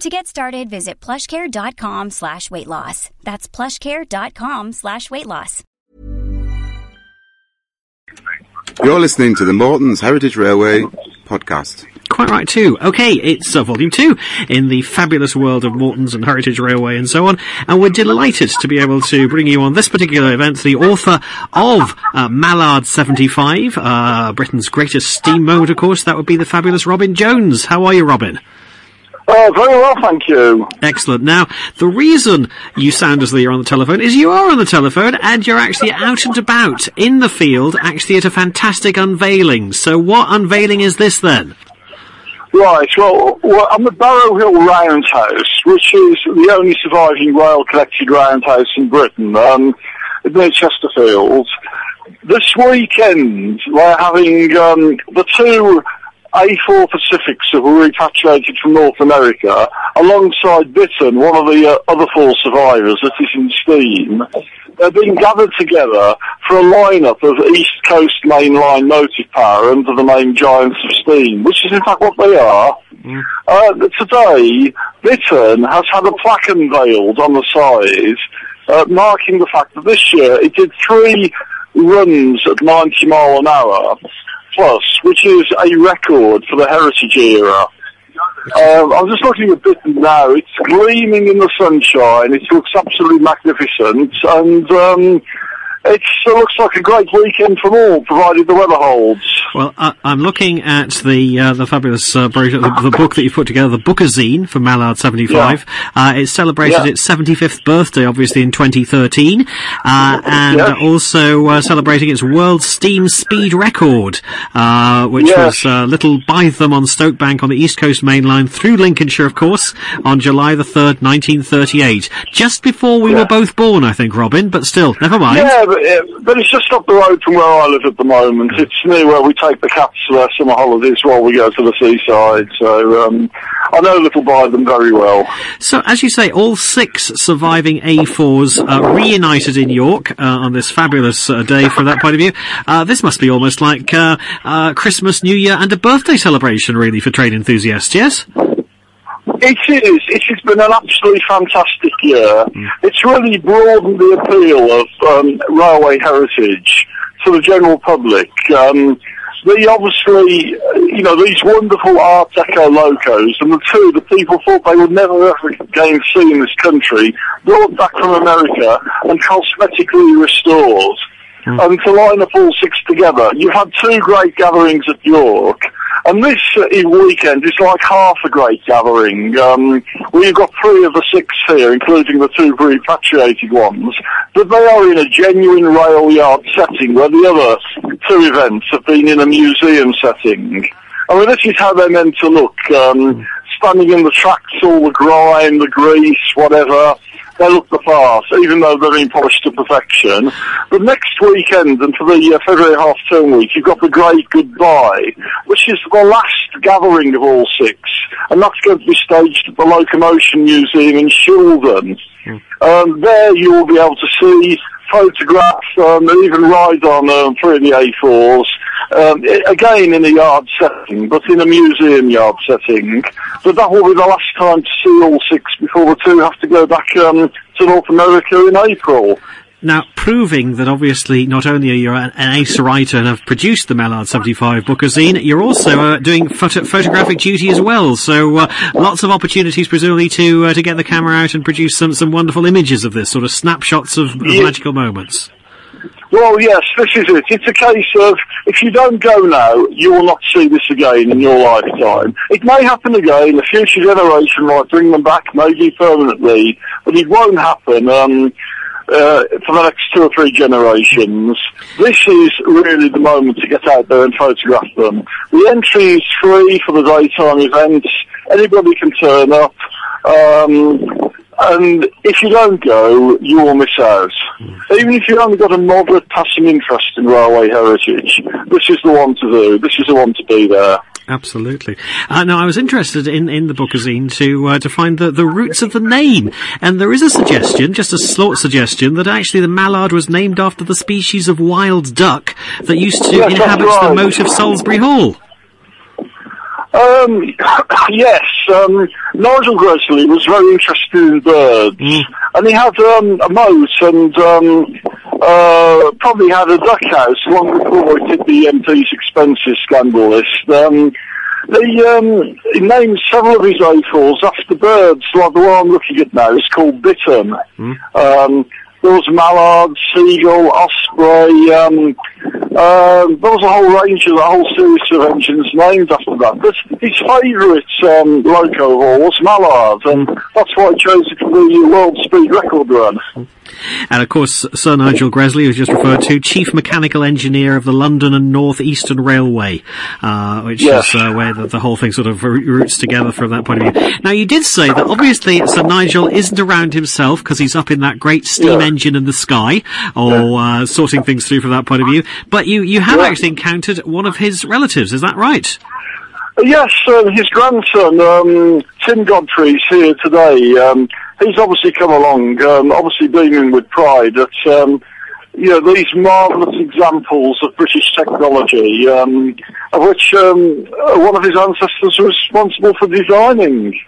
To 0.00 0.10
get 0.10 0.26
started, 0.26 0.68
visit 0.68 1.00
plushcare.com 1.00 2.10
slash 2.10 2.50
weight 2.50 2.66
loss. 2.66 3.08
That's 3.24 3.48
plushcare.com 3.48 4.72
slash 4.72 5.10
weight 5.10 5.24
loss. 5.26 5.64
You're 8.84 9.00
listening 9.00 9.34
to 9.36 9.46
the 9.46 9.54
Morton's 9.54 10.02
Heritage 10.02 10.36
Railway 10.36 10.82
podcast. 11.24 11.86
Quite 12.10 12.28
right 12.28 12.46
too. 12.46 12.76
Okay, 12.82 13.14
it's 13.14 13.56
uh, 13.56 13.64
volume 13.64 13.90
two 13.90 14.18
in 14.50 14.68
the 14.68 14.82
fabulous 14.82 15.34
world 15.34 15.64
of 15.64 15.74
Morton's 15.74 16.14
and 16.14 16.26
Heritage 16.26 16.60
Railway 16.60 16.98
and 16.98 17.08
so 17.08 17.26
on. 17.26 17.38
And 17.66 17.80
we're 17.80 17.88
delighted 17.88 18.50
to 18.60 18.68
be 18.68 18.78
able 18.78 19.00
to 19.00 19.28
bring 19.30 19.46
you 19.46 19.62
on 19.62 19.72
this 19.72 19.88
particular 19.88 20.34
event 20.34 20.62
the 20.62 20.76
author 20.76 21.20
of 21.54 21.94
uh, 22.12 22.28
Mallard 22.28 22.86
75, 22.86 23.78
uh, 23.78 24.32
Britain's 24.34 24.68
greatest 24.68 25.08
steam 25.08 25.44
moment, 25.44 25.70
of 25.70 25.78
course. 25.78 26.04
That 26.04 26.18
would 26.18 26.26
be 26.26 26.36
the 26.36 26.44
fabulous 26.44 26.86
Robin 26.86 27.14
Jones. 27.14 27.64
How 27.64 27.86
are 27.86 27.94
you, 27.94 28.04
Robin? 28.04 28.38
Oh, 29.28 29.52
very 29.54 29.76
well, 29.76 29.94
thank 30.00 30.28
you. 30.28 30.68
Excellent. 30.82 31.24
Now, 31.24 31.48
the 31.78 31.88
reason 31.88 32.48
you 32.76 32.92
sound 32.92 33.22
as 33.22 33.32
though 33.32 33.38
you're 33.38 33.52
on 33.52 33.58
the 33.58 33.64
telephone 33.68 34.00
is 34.00 34.14
you 34.14 34.30
are 34.30 34.50
on 34.50 34.58
the 34.58 34.64
telephone 34.64 35.16
and 35.16 35.44
you're 35.44 35.58
actually 35.58 35.90
out 35.90 36.24
and 36.24 36.38
about 36.38 36.86
in 36.96 37.18
the 37.18 37.28
field, 37.28 37.76
actually 37.80 38.18
at 38.18 38.24
a 38.24 38.30
fantastic 38.30 38.96
unveiling. 38.96 39.72
So 39.72 39.98
what 39.98 40.28
unveiling 40.30 40.80
is 40.80 40.96
this 40.96 41.18
then? 41.18 41.56
Right, 42.52 42.88
well, 42.96 43.40
well, 43.42 43.68
I'm 43.70 43.86
at 43.86 43.98
Barrow 43.98 44.36
Hill 44.36 44.64
Roundhouse, 44.64 45.60
which 45.66 45.92
is 45.92 46.16
the 46.24 46.56
only 46.56 46.76
surviving 46.80 47.34
rail 47.34 47.64
connected 47.64 48.08
roundhouse 48.10 48.72
in 48.76 48.88
Britain, 48.88 49.36
um, 49.36 49.74
near 50.24 50.50
Chesterfield. 50.50 51.48
This 52.22 52.54
weekend, 52.56 53.60
we're 53.66 53.96
having 53.98 54.56
um, 54.56 54.96
the 55.12 55.24
two 55.36 55.82
A4 56.36 56.90
Pacifics 56.90 57.48
that 57.52 57.62
were 57.62 57.80
repatriated 57.80 58.58
from 58.58 58.74
North 58.74 59.00
America, 59.00 59.70
alongside 59.96 60.74
Bittern, 60.74 61.16
one 61.16 61.34
of 61.34 61.46
the 61.46 61.66
uh, 61.66 61.78
other 61.88 62.06
four 62.12 62.34
survivors 62.42 62.98
that 63.02 63.12
is 63.18 63.28
in 63.34 63.50
steam. 63.62 64.22
They're 64.76 64.90
being 64.90 65.14
gathered 65.14 65.52
together 65.58 66.14
for 66.46 66.58
a 66.58 66.62
lineup 66.62 67.22
of 67.22 67.42
East 67.56 67.82
Coast 67.86 68.22
mainline 68.24 68.86
motive 68.86 69.30
power 69.32 69.70
under 69.70 69.94
the 69.94 70.02
name 70.02 70.34
Giants 70.34 70.76
of 70.84 70.92
Steam, 70.96 71.42
which 71.42 71.64
is 71.64 71.72
in 71.72 71.80
fact 71.82 72.02
what 72.02 72.18
they 72.18 72.36
are. 72.36 72.78
Mm. 73.02 73.22
Uh, 73.48 73.72
today, 73.98 74.74
Bittern 75.02 75.64
has 75.64 75.84
had 75.90 76.06
a 76.06 76.12
plaque 76.20 76.48
unveiled 76.50 77.18
on 77.18 77.32
the 77.32 77.44
side, 77.54 78.18
uh, 78.68 78.84
marking 78.90 79.38
the 79.38 79.46
fact 79.50 79.74
that 79.74 79.86
this 79.86 80.12
year 80.12 80.38
it 80.42 80.54
did 80.54 80.70
three 80.86 81.32
runs 81.74 82.42
at 82.46 82.60
90 82.60 83.06
mile 83.06 83.38
an 83.38 83.46
hour 83.46 83.96
plus, 84.56 84.82
which 85.02 85.24
is 85.24 85.44
a 85.64 85.76
record 85.76 86.44
for 86.48 86.56
the 86.56 86.66
heritage 86.68 87.16
era. 87.16 87.66
Um, 88.56 88.92
I'm 88.92 89.08
just 89.08 89.22
looking 89.22 89.50
at 89.50 89.62
Bittern 89.62 89.96
now. 89.96 90.30
It's 90.30 90.48
gleaming 90.64 91.28
in 91.28 91.38
the 91.38 91.50
sunshine. 91.58 92.32
It 92.32 92.42
looks 92.50 92.70
absolutely 92.74 93.18
magnificent, 93.18 94.14
and 94.24 94.70
um, 94.72 95.22
it 95.94 96.02
looks 96.26 96.54
like 96.58 96.74
a 96.76 96.80
great 96.82 97.08
weekend 97.12 97.58
for 97.60 97.70
all, 97.76 98.00
provided 98.02 98.46
the 98.46 98.54
weather 98.54 98.74
holds. 98.76 99.20
Well, 99.54 99.74
I, 99.78 99.94
I'm 100.04 100.20
looking 100.20 100.62
at 100.62 100.90
the 101.04 101.38
uh, 101.38 101.52
the 101.54 101.66
fabulous 101.66 102.14
uh, 102.14 102.28
brochure, 102.28 102.60
the, 102.60 102.70
the 102.82 102.90
book 102.90 103.14
that 103.14 103.22
you 103.22 103.30
put 103.30 103.46
together, 103.46 103.68
the 103.68 103.78
Bookazine 103.78 104.48
for 104.48 104.60
Mallard 104.60 104.98
75. 104.98 105.64
Uh, 105.94 106.14
it 106.16 106.26
celebrated 106.26 106.78
Yeah. 106.84 106.90
its 106.92 107.06
75th 107.06 107.64
birthday, 107.64 108.04
obviously, 108.04 108.42
in 108.42 108.50
2013, 108.52 109.46
uh, 109.84 110.20
and 110.24 110.58
Yes. 110.58 110.76
also 110.80 111.46
uh, 111.46 111.60
celebrating 111.62 112.08
its 112.10 112.22
world 112.22 112.62
steam 112.62 113.08
speed 113.08 113.52
record, 113.54 114.20
uh, 114.54 115.06
which 115.06 115.26
Yes. 115.26 115.38
was 115.64 115.66
uh, 115.66 115.84
Little 115.84 116.18
Bytham 116.22 116.72
on 116.72 116.86
Stoke 116.86 117.16
Bank 117.18 117.42
on 117.42 117.48
the 117.48 117.56
East 117.56 117.78
Coast 117.78 118.02
Main 118.02 118.24
Line 118.24 118.46
through 118.48 118.76
Lincolnshire, 118.76 119.26
of 119.26 119.34
course, 119.34 119.74
on 120.04 120.20
July 120.20 120.54
the 120.54 120.64
3rd, 120.64 121.00
1938. 121.02 122.08
Just 122.32 122.62
before 122.62 123.00
we 123.00 123.12
Yeah. 123.12 123.18
were 123.20 123.26
both 123.26 123.56
born, 123.56 123.84
I 123.84 123.92
think, 123.92 124.14
Robin, 124.16 124.48
but 124.48 124.64
still, 124.66 124.94
never 125.00 125.18
mind. 125.18 125.38
But, 126.22 126.38
it's 126.38 126.50
just 126.50 126.72
up 126.72 126.86
the 126.86 126.94
road 126.94 127.22
from 127.22 127.34
where 127.34 127.44
I 127.44 127.66
live 127.66 127.84
at 127.84 127.96
the 127.96 128.04
moment. 128.04 128.52
It's 128.58 128.74
near 128.84 129.06
where 129.06 129.22
we 129.22 129.32
take 129.34 129.60
the 129.60 129.68
cats 129.68 129.96
for 130.06 130.16
their 130.16 130.28
summer 130.36 130.52
holidays 130.52 130.98
while 131.02 131.22
we 131.22 131.34
go 131.34 131.50
to 131.50 131.62
the 131.62 131.72
seaside. 131.78 132.48
So 132.58 133.06
um, 133.06 133.30
I 133.72 133.80
know 133.80 133.96
Little 133.96 134.22
Bytham 134.22 134.64
very 134.64 134.92
well. 134.92 135.26
So, 135.58 135.82
as 135.84 136.02
you 136.02 136.10
say, 136.10 136.30
all 136.30 136.56
six 136.56 137.12
surviving 137.16 137.80
A4s 137.80 138.58
uh, 138.58 138.92
reunited 138.92 139.56
in 139.56 139.70
York 139.70 140.12
uh, 140.12 140.22
on 140.22 140.52
this 140.52 140.70
fabulous 140.70 141.30
uh, 141.30 141.42
day 141.42 141.68
from 141.68 141.86
that 141.86 142.00
point 142.00 142.14
of 142.14 142.18
view. 142.18 142.32
Uh, 142.66 142.84
this 142.84 143.02
must 143.02 143.20
be 143.20 143.30
almost 143.30 143.60
like 143.60 143.92
uh, 143.92 144.16
uh, 144.44 144.74
Christmas, 144.74 145.22
New 145.22 145.36
Year, 145.36 145.56
and 145.58 145.72
a 145.72 145.76
birthday 145.76 146.16
celebration, 146.16 146.76
really, 146.76 147.00
for 147.00 147.10
train 147.10 147.32
enthusiasts, 147.32 147.94
yes? 147.94 148.26
It 149.26 149.58
is. 149.68 150.00
It 150.08 150.22
has 150.24 150.40
been 150.42 150.60
an 150.60 150.72
absolutely 150.72 151.22
fantastic 151.28 151.92
year. 152.02 152.46
It's 152.82 153.04
really 153.04 153.38
broadened 153.38 153.98
the 153.98 154.20
appeal 154.22 154.70
of 154.70 154.86
um, 155.08 155.40
railway 155.48 155.98
heritage 155.98 156.86
to 157.24 157.32
the 157.32 157.40
general 157.40 157.78
public. 157.78 158.30
Um, 158.50 159.00
the 159.44 159.68
obviously, 159.68 160.58
you 160.96 161.02
know, 161.02 161.14
these 161.16 161.42
wonderful 161.44 162.00
Art 162.00 162.32
Deco 162.32 162.68
locos, 162.68 163.36
and 163.40 163.52
the 163.52 163.60
two 163.72 163.92
that 163.94 164.08
people 164.08 164.40
thought 164.44 164.64
they 164.64 164.74
would 164.74 164.90
never 164.90 165.28
ever 165.28 165.48
again 165.60 166.00
see 166.14 166.32
in 166.32 166.40
this 166.40 166.54
country, 166.56 167.14
brought 167.44 167.76
back 167.76 167.92
from 167.92 168.20
America 168.22 168.80
and 169.04 169.22
cosmetically 169.22 170.20
restored. 170.20 170.96
And 171.48 171.78
to 171.84 171.92
line 171.92 172.20
up 172.22 172.30
all 172.34 172.52
six 172.60 172.76
together, 172.88 173.30
you've 173.36 173.52
had 173.52 173.72
two 173.80 174.00
great 174.00 174.34
gatherings 174.34 174.84
at 174.88 175.04
York, 175.06 175.55
and 176.06 176.22
this 176.22 176.40
uh, 176.56 176.66
weekend 176.88 177.44
is 177.44 177.52
like 177.58 177.80
half 177.82 178.16
a 178.24 178.28
great 178.28 178.64
gathering. 178.64 179.36
Um, 179.38 179.82
we've 180.12 180.34
got 180.34 180.52
three 180.62 180.84
of 180.84 180.92
the 180.92 181.02
six 181.12 181.34
here, 181.48 181.72
including 181.72 182.18
the 182.18 182.28
two 182.28 182.54
repatriated 182.56 183.52
ones, 183.52 183.94
but 184.34 184.48
they 184.48 184.66
are 184.66 184.90
in 184.90 184.98
a 184.98 185.08
genuine 185.08 185.64
rail 185.64 186.10
yard 186.10 186.46
setting, 186.54 186.94
where 186.94 187.08
the 187.08 187.60
other 187.82 187.96
two 188.08 188.20
events 188.32 188.66
have 188.70 188.86
been 188.86 189.08
in 189.08 189.20
a 189.20 189.26
museum 189.26 189.92
setting. 190.00 190.68
I 191.08 191.18
mean, 191.18 191.28
this 191.28 191.44
is 191.44 191.54
how 191.56 191.74
they're 191.74 191.90
meant 191.90 192.16
to 192.18 192.28
look. 192.28 192.56
Um, 192.70 193.26
standing 193.58 193.90
in 193.90 194.04
the 194.04 194.10
tracks, 194.10 194.52
all 194.62 194.84
the 194.84 194.92
grime, 194.92 195.58
the 195.58 195.68
grease, 195.68 196.18
whatever. 196.34 196.94
They 197.38 197.48
look 197.48 197.68
the 197.68 197.78
part, 197.78 198.24
even 198.32 198.60
though 198.60 198.76
they're 198.78 198.92
being 198.92 199.10
polished 199.10 199.42
to 199.44 199.52
perfection. 199.52 200.30
But 200.70 200.82
next 200.82 201.20
weekend 201.20 201.80
and 201.82 201.94
for 201.96 202.06
the 202.06 202.34
uh, 202.34 202.38
February 202.46 202.76
half 202.76 202.96
term 203.10 203.32
week, 203.32 203.54
you've 203.54 203.64
got 203.64 203.80
the 203.80 203.88
Great 203.88 204.28
Goodbye, 204.30 205.12
which 205.46 205.68
is 205.68 205.78
the 205.92 206.04
last 206.04 206.62
gathering 206.62 207.14
of 207.14 207.22
all 207.22 207.46
six, 207.60 207.78
and 208.30 208.40
that's 208.40 208.60
going 208.60 208.78
to 208.78 208.86
be 208.86 208.94
staged 208.94 209.48
at 209.48 209.56
the 209.56 209.64
Locomotion 209.64 210.44
Museum 210.44 210.96
in 210.96 211.08
Shildon. 211.08 211.98
Um, 212.60 213.00
there 213.00 213.36
you 213.36 213.52
will 213.52 213.66
be 213.66 213.78
able 213.78 213.96
to 213.96 214.06
see 214.20 214.58
photographs, 214.90 215.66
um, 215.78 216.08
and 216.08 216.24
even 216.24 216.42
ride 216.42 216.84
on 216.84 217.10
um, 217.10 217.36
of 217.42 217.62
the 217.62 217.70
A4s. 217.70 218.46
Um, 218.92 219.24
again 219.48 219.94
in 219.94 220.04
a 220.04 220.08
yard 220.08 220.48
setting, 220.60 221.08
but 221.08 221.28
in 221.28 221.40
a 221.40 221.46
museum 221.46 222.08
yard 222.08 222.36
setting. 222.46 223.02
But 223.42 223.56
that 223.56 223.70
will 223.70 223.82
be 223.82 223.94
the 223.94 224.06
last 224.06 224.36
time 224.38 224.62
to 224.62 224.68
see 224.84 225.02
all 225.02 225.18
six 225.28 225.56
before 225.56 225.86
the 225.86 225.96
two 226.04 226.18
have 226.20 226.38
to 226.40 226.46
go 226.46 226.66
back 226.66 226.96
um, 226.98 227.32
to 227.56 227.66
North 227.66 227.88
America 227.88 228.46
in 228.46 228.56
April. 228.56 229.18
Now, 229.62 229.84
proving 229.96 230.56
that 230.56 230.68
obviously 230.68 231.26
not 231.26 231.46
only 231.46 231.70
are 231.70 231.74
you 231.74 231.92
an, 231.94 232.12
an 232.14 232.36
ace 232.36 232.58
writer 232.58 232.98
and 232.98 233.06
have 233.06 233.22
produced 233.26 233.68
the 233.68 233.74
Mallard 233.74 234.06
75 234.06 234.64
bookazine, 234.64 235.24
you're 235.24 235.42
also 235.42 235.80
uh, 235.80 235.98
doing 235.98 236.28
photo- 236.28 236.64
photographic 236.64 237.18
duty 237.18 237.48
as 237.48 237.60
well. 237.60 237.96
So 237.96 238.36
uh, 238.36 238.52
lots 238.74 239.02
of 239.02 239.10
opportunities, 239.10 239.66
presumably, 239.66 240.08
to 240.10 240.44
uh, 240.46 240.54
to 240.54 240.62
get 240.62 240.76
the 240.76 240.84
camera 240.84 241.14
out 241.16 241.34
and 241.34 241.44
produce 241.44 241.76
some 241.76 241.94
some 241.94 242.12
wonderful 242.12 242.44
images 242.44 242.84
of 242.84 242.92
this 242.92 243.10
sort 243.10 243.24
of 243.24 243.30
snapshots 243.30 243.96
of, 243.96 244.10
of 244.14 244.26
Yeah. 244.26 244.42
magical 244.44 244.72
moments. 244.74 245.30
Well, 246.12 246.40
yes, 246.40 246.60
this 246.76 246.88
is 246.94 247.04
it. 247.08 247.24
It's 247.30 247.48
a 247.48 247.52
case 247.52 247.86
of 248.00 248.16
if 248.46 248.62
you 248.62 248.70
don't 248.70 248.98
go 249.00 249.16
now, 249.22 249.54
you 249.70 249.92
will 249.92 250.04
not 250.04 250.20
see 250.32 250.46
this 250.48 250.62
again 250.70 251.10
in 251.10 251.20
your 251.20 251.36
lifetime. 251.38 252.14
It 252.30 252.44
may 252.44 252.62
happen 252.62 252.94
again. 252.94 253.38
A 253.38 253.42
future 253.42 253.82
generation 253.82 254.46
might 254.46 254.68
bring 254.68 254.92
them 254.92 255.02
back, 255.02 255.24
maybe 255.34 255.72
permanently, 255.72 256.58
but 256.84 256.94
it 256.96 257.08
won't 257.08 257.38
happen. 257.38 257.88
Um, 257.88 258.32
uh, 258.88 259.24
for 259.46 259.54
the 259.54 259.62
next 259.62 259.92
two 259.92 260.02
or 260.02 260.10
three 260.14 260.32
generations. 260.32 261.38
This 261.78 261.98
is 262.06 262.30
really 262.46 262.88
the 262.88 262.98
moment 262.98 263.38
to 263.38 263.48
get 263.48 263.66
out 263.68 263.88
there 263.88 264.04
and 264.04 264.14
photograph 264.14 264.66
them. 264.76 265.04
The 265.30 265.46
entry 265.50 265.84
is 265.84 266.04
free 266.22 266.60
for 266.64 266.72
the 266.72 266.82
daytime 266.82 267.40
events. 267.40 267.88
Anybody 268.30 268.74
can 268.76 268.90
turn 268.92 269.32
up. 269.32 269.54
Um, 270.04 271.12
and 271.38 271.86
if 272.04 272.22
you 272.22 272.30
don't 272.30 272.62
go, 272.64 273.18
you 273.20 273.36
will 273.36 273.54
miss 273.54 273.78
out. 273.78 274.12
Even 274.72 274.94
if 274.94 275.06
you've 275.08 275.18
only 275.18 275.36
got 275.36 275.52
a 275.52 275.58
moderate 275.58 276.08
passing 276.08 276.46
interest 276.46 276.92
in 276.96 277.06
railway 277.06 277.48
heritage, 277.48 278.22
this 278.46 278.70
is 278.70 278.78
the 278.82 278.92
one 278.92 279.14
to 279.16 279.30
do. 279.30 279.58
This 279.58 279.78
is 279.78 279.86
the 279.86 279.94
one 279.94 280.14
to 280.14 280.24
be 280.24 280.46
there. 280.46 280.78
Absolutely. 281.08 281.76
Uh, 282.08 282.24
now, 282.24 282.38
I 282.38 282.46
was 282.46 282.56
interested 282.56 283.06
in, 283.06 283.28
in 283.28 283.46
the 283.46 283.54
bookazine 283.54 284.10
to 284.14 284.46
uh, 284.48 284.58
to 284.58 284.68
find 284.68 284.98
the, 284.98 285.12
the 285.12 285.26
roots 285.26 285.62
of 285.62 285.72
the 285.72 285.80
name, 285.80 286.32
and 286.60 286.80
there 286.80 286.92
is 286.92 287.02
a 287.02 287.10
suggestion, 287.10 287.72
just 287.72 287.92
a 287.92 287.98
slight 287.98 288.38
suggestion, 288.38 288.94
that 288.94 289.06
actually 289.06 289.40
the 289.40 289.48
mallard 289.48 289.92
was 289.92 290.10
named 290.10 290.40
after 290.40 290.64
the 290.64 290.74
species 290.74 291.28
of 291.28 291.38
wild 291.38 291.94
duck 291.94 292.34
that 292.64 292.78
used 292.78 293.04
to 293.04 293.16
Yes, 293.16 293.32
inhabit 293.32 293.66
the 293.66 293.94
moat 293.94 294.18
of 294.18 294.28
Salisbury 294.28 294.78
Hall. 294.78 295.16
Um, 296.72 297.22
yes, 297.90 298.24
um, 298.54 298.88
Nigel 299.14 299.56
Gresley 299.56 300.06
was 300.06 300.24
very 300.26 300.52
interested 300.52 300.98
in 300.98 301.20
birds, 301.20 301.76
and 302.34 302.46
he 302.46 302.52
had 302.52 302.78
um, 302.78 303.20
a 303.22 303.28
moat 303.28 303.70
and 303.82 304.16
um, 304.18 304.66
uh, 305.22 305.90
probably 306.00 306.28
had 306.28 306.50
a 306.50 306.58
duck 306.58 306.80
house 306.84 307.16
long 307.28 307.58
before 307.58 307.98
he 308.00 308.06
did 308.16 308.20
the 308.26 308.46
MP's 308.52 308.88
expenses 308.92 309.58
scandal 309.64 310.10
list. 310.10 310.48
Um, 310.48 310.92
he, 311.48 311.84
um, 311.84 312.36
he 312.52 312.60
named 312.60 313.00
several 313.10 313.36
of 313.36 313.44
his 313.44 313.54
A4s 313.60 314.22
after 314.24 314.54
birds, 314.56 315.04
like 315.14 315.32
the 315.32 315.40
one 315.40 315.48
I'm 315.48 315.68
looking 315.68 316.00
at 316.00 316.12
now. 316.12 316.34
It's 316.34 316.48
called 316.48 316.82
bittern. 316.82 317.34
Um, 317.94 318.44
there 318.82 319.00
mallard, 319.08 319.76
seagull, 319.94 320.50
osprey. 320.50 321.52
Um, 321.52 321.96
uh, 322.56 323.06
there 323.06 323.30
was 323.30 323.42
a 323.42 323.48
whole 323.48 323.82
range 323.82 324.06
of 324.06 324.16
a 324.16 324.22
whole 324.22 324.48
series 324.54 324.80
of 324.92 325.10
engines 325.10 325.50
named 325.52 325.92
after 325.92 326.16
that. 326.16 326.38
But 326.40 326.54
his 326.80 326.96
favourite 326.98 328.00
um, 328.00 328.22
loco 328.22 328.76
was 328.76 329.18
mallard, 329.22 329.84
and 329.86 330.08
that's 330.34 330.56
why 330.56 330.70
he 330.70 330.78
chose 330.78 331.10
it 331.12 331.18
for 331.18 331.30
the 331.30 331.68
world 331.70 331.98
speed 332.02 332.30
record 332.30 332.70
run. 332.70 332.98
And 333.90 334.02
of 334.02 334.08
course, 334.08 334.44
Sir 334.54 334.76
Nigel 334.76 335.10
Gresley, 335.10 335.46
was 335.46 335.56
just 335.56 335.70
referred 335.72 336.02
to, 336.02 336.20
Chief 336.20 336.52
Mechanical 336.54 337.02
Engineer 337.02 337.56
of 337.56 337.64
the 337.64 337.72
London 337.72 338.14
and 338.14 338.32
North 338.32 338.60
Eastern 338.60 339.00
Railway, 339.00 339.62
uh, 340.02 340.42
which 340.42 340.62
Yes. 340.62 340.88
is 340.88 340.94
uh, 341.00 341.12
where 341.12 341.32
the, 341.34 341.46
the 341.46 341.60
whole 341.60 341.76
thing 341.76 341.92
sort 341.92 342.06
of 342.06 342.22
roots 342.22 342.78
together 342.78 343.12
from 343.12 343.30
that 343.30 343.44
point 343.44 343.62
of 343.66 343.74
view. 343.74 343.90
Now, 344.02 344.10
you 344.10 344.26
did 344.26 344.44
say 344.44 344.68
that 344.68 344.86
obviously 344.86 345.44
Sir 345.46 345.62
Nigel 345.62 346.06
isn't 346.08 346.38
around 346.38 346.74
himself 346.74 347.22
because 347.22 347.38
he's 347.38 347.54
up 347.56 347.70
in 347.70 347.80
that 347.80 347.98
great 347.98 348.24
steam 348.24 348.60
Yeah. 348.60 348.66
engine 348.66 348.96
in 348.96 349.04
the 349.04 349.12
sky, 349.12 349.62
or 349.94 350.38
uh, 350.40 350.66
sorting 350.66 351.02
things 351.02 351.26
through 351.26 351.40
from 351.40 351.50
that 351.50 351.66
point 351.66 351.82
of 351.82 351.88
view. 351.88 352.02
But 352.28 352.46
you, 352.46 352.62
you 352.62 352.80
have 352.80 352.98
Yeah. 353.00 353.06
actually 353.06 353.28
encountered 353.28 353.78
one 353.78 354.06
of 354.06 354.16
his 354.16 354.44
relatives, 354.44 354.92
is 354.92 355.00
that 355.00 355.16
right? 355.16 355.58
Yes, 356.42 356.70
um, 356.88 357.10
his 357.12 357.26
grandson, 357.30 357.98
um, 357.98 358.62
Tim 358.84 359.04
Godfrey's 359.04 359.62
here 359.70 359.94
today. 360.04 360.54
Um, 360.58 360.86
he's 361.20 361.38
obviously 361.38 361.72
come 361.72 361.90
along, 361.90 362.40
um, 362.42 362.72
obviously 362.72 363.08
beaming 363.08 363.50
with 363.50 363.68
pride 363.70 364.16
at, 364.18 364.46
um, 364.52 364.82
you 365.34 365.48
know, 365.48 365.74
these 365.74 365.86
marvellous 365.94 366.54
examples 366.58 367.38
of 367.42 367.54
British 367.56 367.94
technology, 367.94 368.88
um, 368.88 369.36
of 369.76 369.88
which 369.88 370.14
um, 370.14 370.64
one 371.02 371.16
of 371.16 371.22
his 371.22 371.36
ancestors 371.36 371.98
was 371.98 371.98
responsible 371.98 372.72
for 372.78 372.86
designing. 372.88 373.78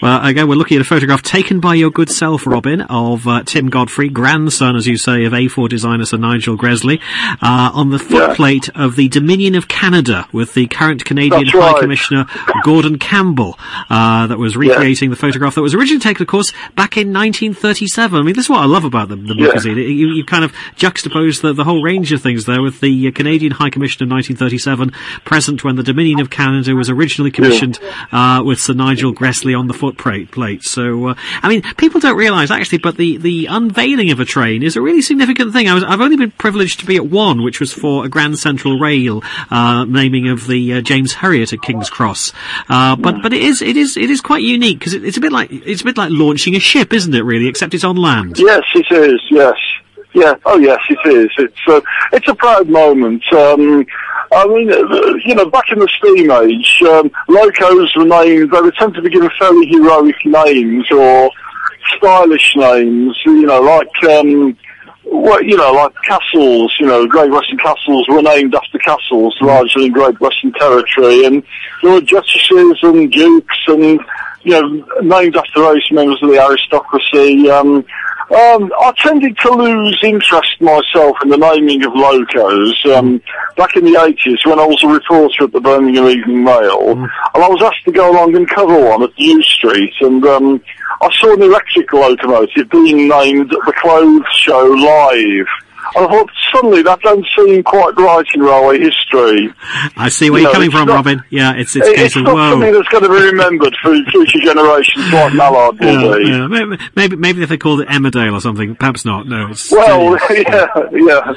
Well, 0.00 0.24
again, 0.24 0.46
we're 0.48 0.54
looking 0.54 0.76
at 0.76 0.82
a 0.82 0.84
photograph 0.84 1.22
taken 1.22 1.58
by 1.58 1.74
your 1.74 1.90
good 1.90 2.08
self, 2.08 2.46
Robin, 2.46 2.82
of 2.82 3.26
uh, 3.26 3.42
Tim 3.42 3.68
Godfrey, 3.68 4.08
grandson, 4.08 4.76
as 4.76 4.86
you 4.86 4.96
say, 4.96 5.24
of 5.24 5.32
A4 5.32 5.68
designer 5.68 6.04
Sir 6.04 6.18
Nigel 6.18 6.54
Gresley, 6.54 7.00
uh, 7.42 7.72
on 7.74 7.90
the 7.90 7.98
footplate 7.98 8.70
of 8.76 8.94
the 8.94 9.08
Dominion 9.08 9.56
of 9.56 9.66
Canada 9.66 10.28
with 10.32 10.54
the 10.54 10.68
current 10.68 11.04
Canadian 11.04 11.46
That's 11.46 11.50
High 11.50 11.72
right. 11.72 11.80
Commissioner 11.80 12.26
Gordon 12.62 12.96
Campbell, 13.00 13.58
uh, 13.90 14.28
that 14.28 14.38
was 14.38 14.56
recreating 14.56 15.10
the 15.10 15.16
photograph 15.16 15.56
that 15.56 15.62
was 15.62 15.74
originally 15.74 15.98
taken, 16.00 16.22
of 16.22 16.28
course, 16.28 16.52
back 16.76 16.96
in 16.96 17.12
1937. 17.12 18.20
I 18.20 18.22
mean, 18.22 18.36
this 18.36 18.44
is 18.44 18.50
what 18.50 18.60
I 18.60 18.66
love 18.66 18.84
about 18.84 19.08
the, 19.08 19.16
the 19.16 19.34
Yeah. 19.34 19.48
magazine. 19.48 19.78
You, 19.78 20.10
you 20.10 20.24
kind 20.24 20.44
of 20.44 20.52
juxtapose 20.76 21.40
the, 21.42 21.52
the 21.52 21.64
whole 21.64 21.82
range 21.82 22.12
of 22.12 22.22
things 22.22 22.44
there 22.44 22.62
with 22.62 22.78
the 22.80 23.10
Canadian 23.10 23.50
High 23.50 23.70
Commissioner 23.70 24.04
of 24.06 24.12
1937 24.12 24.92
present 25.24 25.64
when 25.64 25.76
the 25.76 25.82
Dominion 25.82 26.20
of 26.20 26.30
Canada 26.30 26.74
was 26.74 26.90
originally 26.90 27.30
commissioned 27.30 27.78
uh, 28.12 28.42
with 28.44 28.60
Sir 28.60 28.74
Nigel 28.74 29.12
Gresley 29.12 29.54
on 29.54 29.66
the 29.66 29.74
footplate. 29.74 30.30
plate. 30.30 30.62
So, 30.62 31.08
uh, 31.08 31.14
I 31.42 31.48
mean, 31.48 31.62
people 31.76 32.00
don't 32.00 32.16
realise 32.16 32.50
actually, 32.50 32.78
but 32.78 32.96
the, 32.96 33.16
the 33.16 33.46
unveiling 33.46 34.10
of 34.10 34.20
a 34.20 34.24
train 34.24 34.62
is 34.62 34.76
a 34.76 34.80
really 34.80 35.02
significant 35.02 35.52
thing. 35.52 35.68
I 35.68 35.74
was, 35.74 35.84
I've 35.84 36.00
only 36.00 36.16
been 36.16 36.30
privileged 36.32 36.80
to 36.80 36.86
be 36.86 36.96
at 36.96 37.06
one, 37.06 37.42
which 37.42 37.60
was 37.60 37.72
for 37.72 38.04
a 38.04 38.08
Grand 38.08 38.38
Central 38.38 38.78
Rail 38.78 39.22
uh, 39.50 39.84
naming 39.84 40.28
of 40.28 40.46
the 40.46 40.74
uh, 40.74 40.80
James 40.80 41.14
Herriot 41.14 41.52
at 41.52 41.62
King's 41.62 41.90
Cross. 41.90 42.32
Uh, 42.68 42.96
but 42.96 43.22
but 43.22 43.32
it 43.32 43.42
is 43.42 43.62
it 43.62 43.76
is 43.76 43.96
it 43.96 44.10
is 44.10 44.20
quite 44.20 44.42
unique 44.42 44.78
because 44.78 44.94
it, 44.94 45.04
it's 45.04 45.16
a 45.16 45.20
bit 45.20 45.32
like 45.32 45.50
it's 45.50 45.82
a 45.82 45.84
bit 45.84 45.96
like 45.96 46.10
launching 46.10 46.54
a 46.56 46.60
ship, 46.60 46.92
isn't 46.92 47.14
it? 47.14 47.22
Really, 47.22 47.48
except 47.48 47.74
it's 47.74 47.84
on 47.84 47.96
land. 47.96 48.38
Yes, 48.38 48.62
it 48.74 48.86
is. 48.90 49.20
Yes, 49.30 49.56
yeah. 50.12 50.34
Oh, 50.44 50.58
yes, 50.58 50.80
it 50.88 50.98
is. 51.12 51.30
It's 51.38 51.68
uh, 51.68 51.80
it's 52.12 52.28
a 52.28 52.34
proud 52.34 52.68
moment. 52.68 53.22
Um, 53.32 53.86
I 54.32 54.46
mean, 54.46 54.70
uh, 54.72 55.14
you 55.24 55.34
know, 55.34 55.48
back 55.50 55.70
in 55.70 55.78
the 55.78 55.88
steam 55.98 56.30
age, 56.30 56.82
um, 56.82 57.10
locos 57.28 57.94
were 57.96 58.04
named. 58.04 58.50
They 58.50 58.60
were 58.60 58.72
tend 58.72 58.94
to 58.94 59.02
be 59.02 59.10
given 59.10 59.30
fairly 59.38 59.66
heroic 59.66 60.16
names 60.24 60.90
or 60.90 61.30
stylish 61.96 62.56
names. 62.56 63.16
You 63.24 63.46
know, 63.46 63.60
like. 63.60 64.04
Um, 64.04 64.56
well, 65.08 65.42
you 65.42 65.56
know, 65.56 65.72
like 65.72 65.94
castles, 66.02 66.74
you 66.80 66.86
know, 66.86 67.06
Great 67.06 67.30
Western 67.30 67.58
castles 67.58 68.08
were 68.08 68.22
named 68.22 68.54
after 68.54 68.78
castles, 68.78 69.36
largely 69.40 69.86
in 69.86 69.92
Great 69.92 70.20
Western 70.20 70.52
Territory, 70.52 71.24
and 71.24 71.42
there 71.82 71.92
were 71.92 72.00
duchesses 72.00 72.78
and 72.82 73.12
dukes 73.12 73.58
and, 73.68 74.00
you 74.42 74.50
know, 74.50 75.00
named 75.02 75.36
after 75.36 75.60
various 75.60 75.90
members 75.92 76.20
of 76.22 76.30
the 76.30 76.40
aristocracy. 76.40 77.48
Um, 77.48 77.84
um, 78.34 78.72
I 78.80 78.92
tended 78.96 79.38
to 79.38 79.50
lose 79.50 79.98
interest 80.02 80.60
myself 80.60 81.16
in 81.22 81.28
the 81.28 81.36
naming 81.36 81.84
of 81.84 81.94
locos 81.94 82.84
um, 82.86 83.22
back 83.56 83.76
in 83.76 83.84
the 83.84 83.92
80s 83.92 84.44
when 84.44 84.58
I 84.58 84.66
was 84.66 84.82
a 84.82 84.88
reporter 84.88 85.44
at 85.44 85.52
the 85.52 85.60
Birmingham 85.60 86.06
Evening 86.06 86.42
Mail, 86.42 86.90
and 86.90 87.08
I 87.34 87.48
was 87.48 87.62
asked 87.62 87.84
to 87.84 87.92
go 87.92 88.10
along 88.10 88.34
and 88.34 88.48
cover 88.48 88.88
one 88.88 89.04
at 89.04 89.16
New 89.16 89.42
Street, 89.42 89.94
and 90.00 90.24
um, 90.26 90.60
I 91.00 91.12
saw 91.14 91.34
an 91.34 91.42
electric 91.42 91.92
locomotive 91.92 92.68
being 92.70 93.08
named 93.08 93.50
the 93.50 93.74
Clothes 93.76 94.26
Show 94.32 94.64
Live. 94.64 95.46
I 95.96 96.06
thought, 96.06 96.30
suddenly, 96.52 96.82
that 96.82 97.00
doesn't 97.00 97.26
seem 97.36 97.62
quite 97.62 97.94
right 97.96 98.26
in 98.34 98.40
railway 98.42 98.78
history. 98.78 99.52
I 99.96 100.08
see 100.08 100.30
where 100.30 100.40
You 100.40 100.46
you're 100.46 100.50
know, 100.50 100.52
coming 100.54 100.70
from, 100.70 100.88
not- 100.88 100.94
Robin. 100.96 101.22
Yeah, 101.30 101.54
it's 101.54 101.76
it's 101.76 101.86
a 101.88 101.94
case 101.94 102.06
It's 102.06 102.16
of 102.16 102.22
not 102.24 102.34
whoa. 102.34 102.50
something 102.52 102.72
that's 102.72 102.88
going 102.88 103.02
to 103.04 103.08
be 103.08 103.14
remembered 103.26 103.74
for 103.82 103.94
future 104.10 104.40
generations 104.40 105.12
like 105.12 105.32
Mallard 105.34 105.78
will 105.80 106.20
Yeah, 106.22 106.36
yeah. 106.38 106.46
Maybe, 106.46 106.82
maybe 106.96 107.16
maybe 107.16 107.42
if 107.42 107.48
they 107.48 107.56
called 107.58 107.80
it 107.80 107.88
Emmerdale 107.88 108.32
or 108.32 108.40
something, 108.40 108.74
perhaps 108.76 109.04
not. 109.04 109.26
No, 109.26 109.48
it's 109.50 109.70
Well, 109.70 110.18
yeah, 110.30 110.66
yeah. 110.92 111.34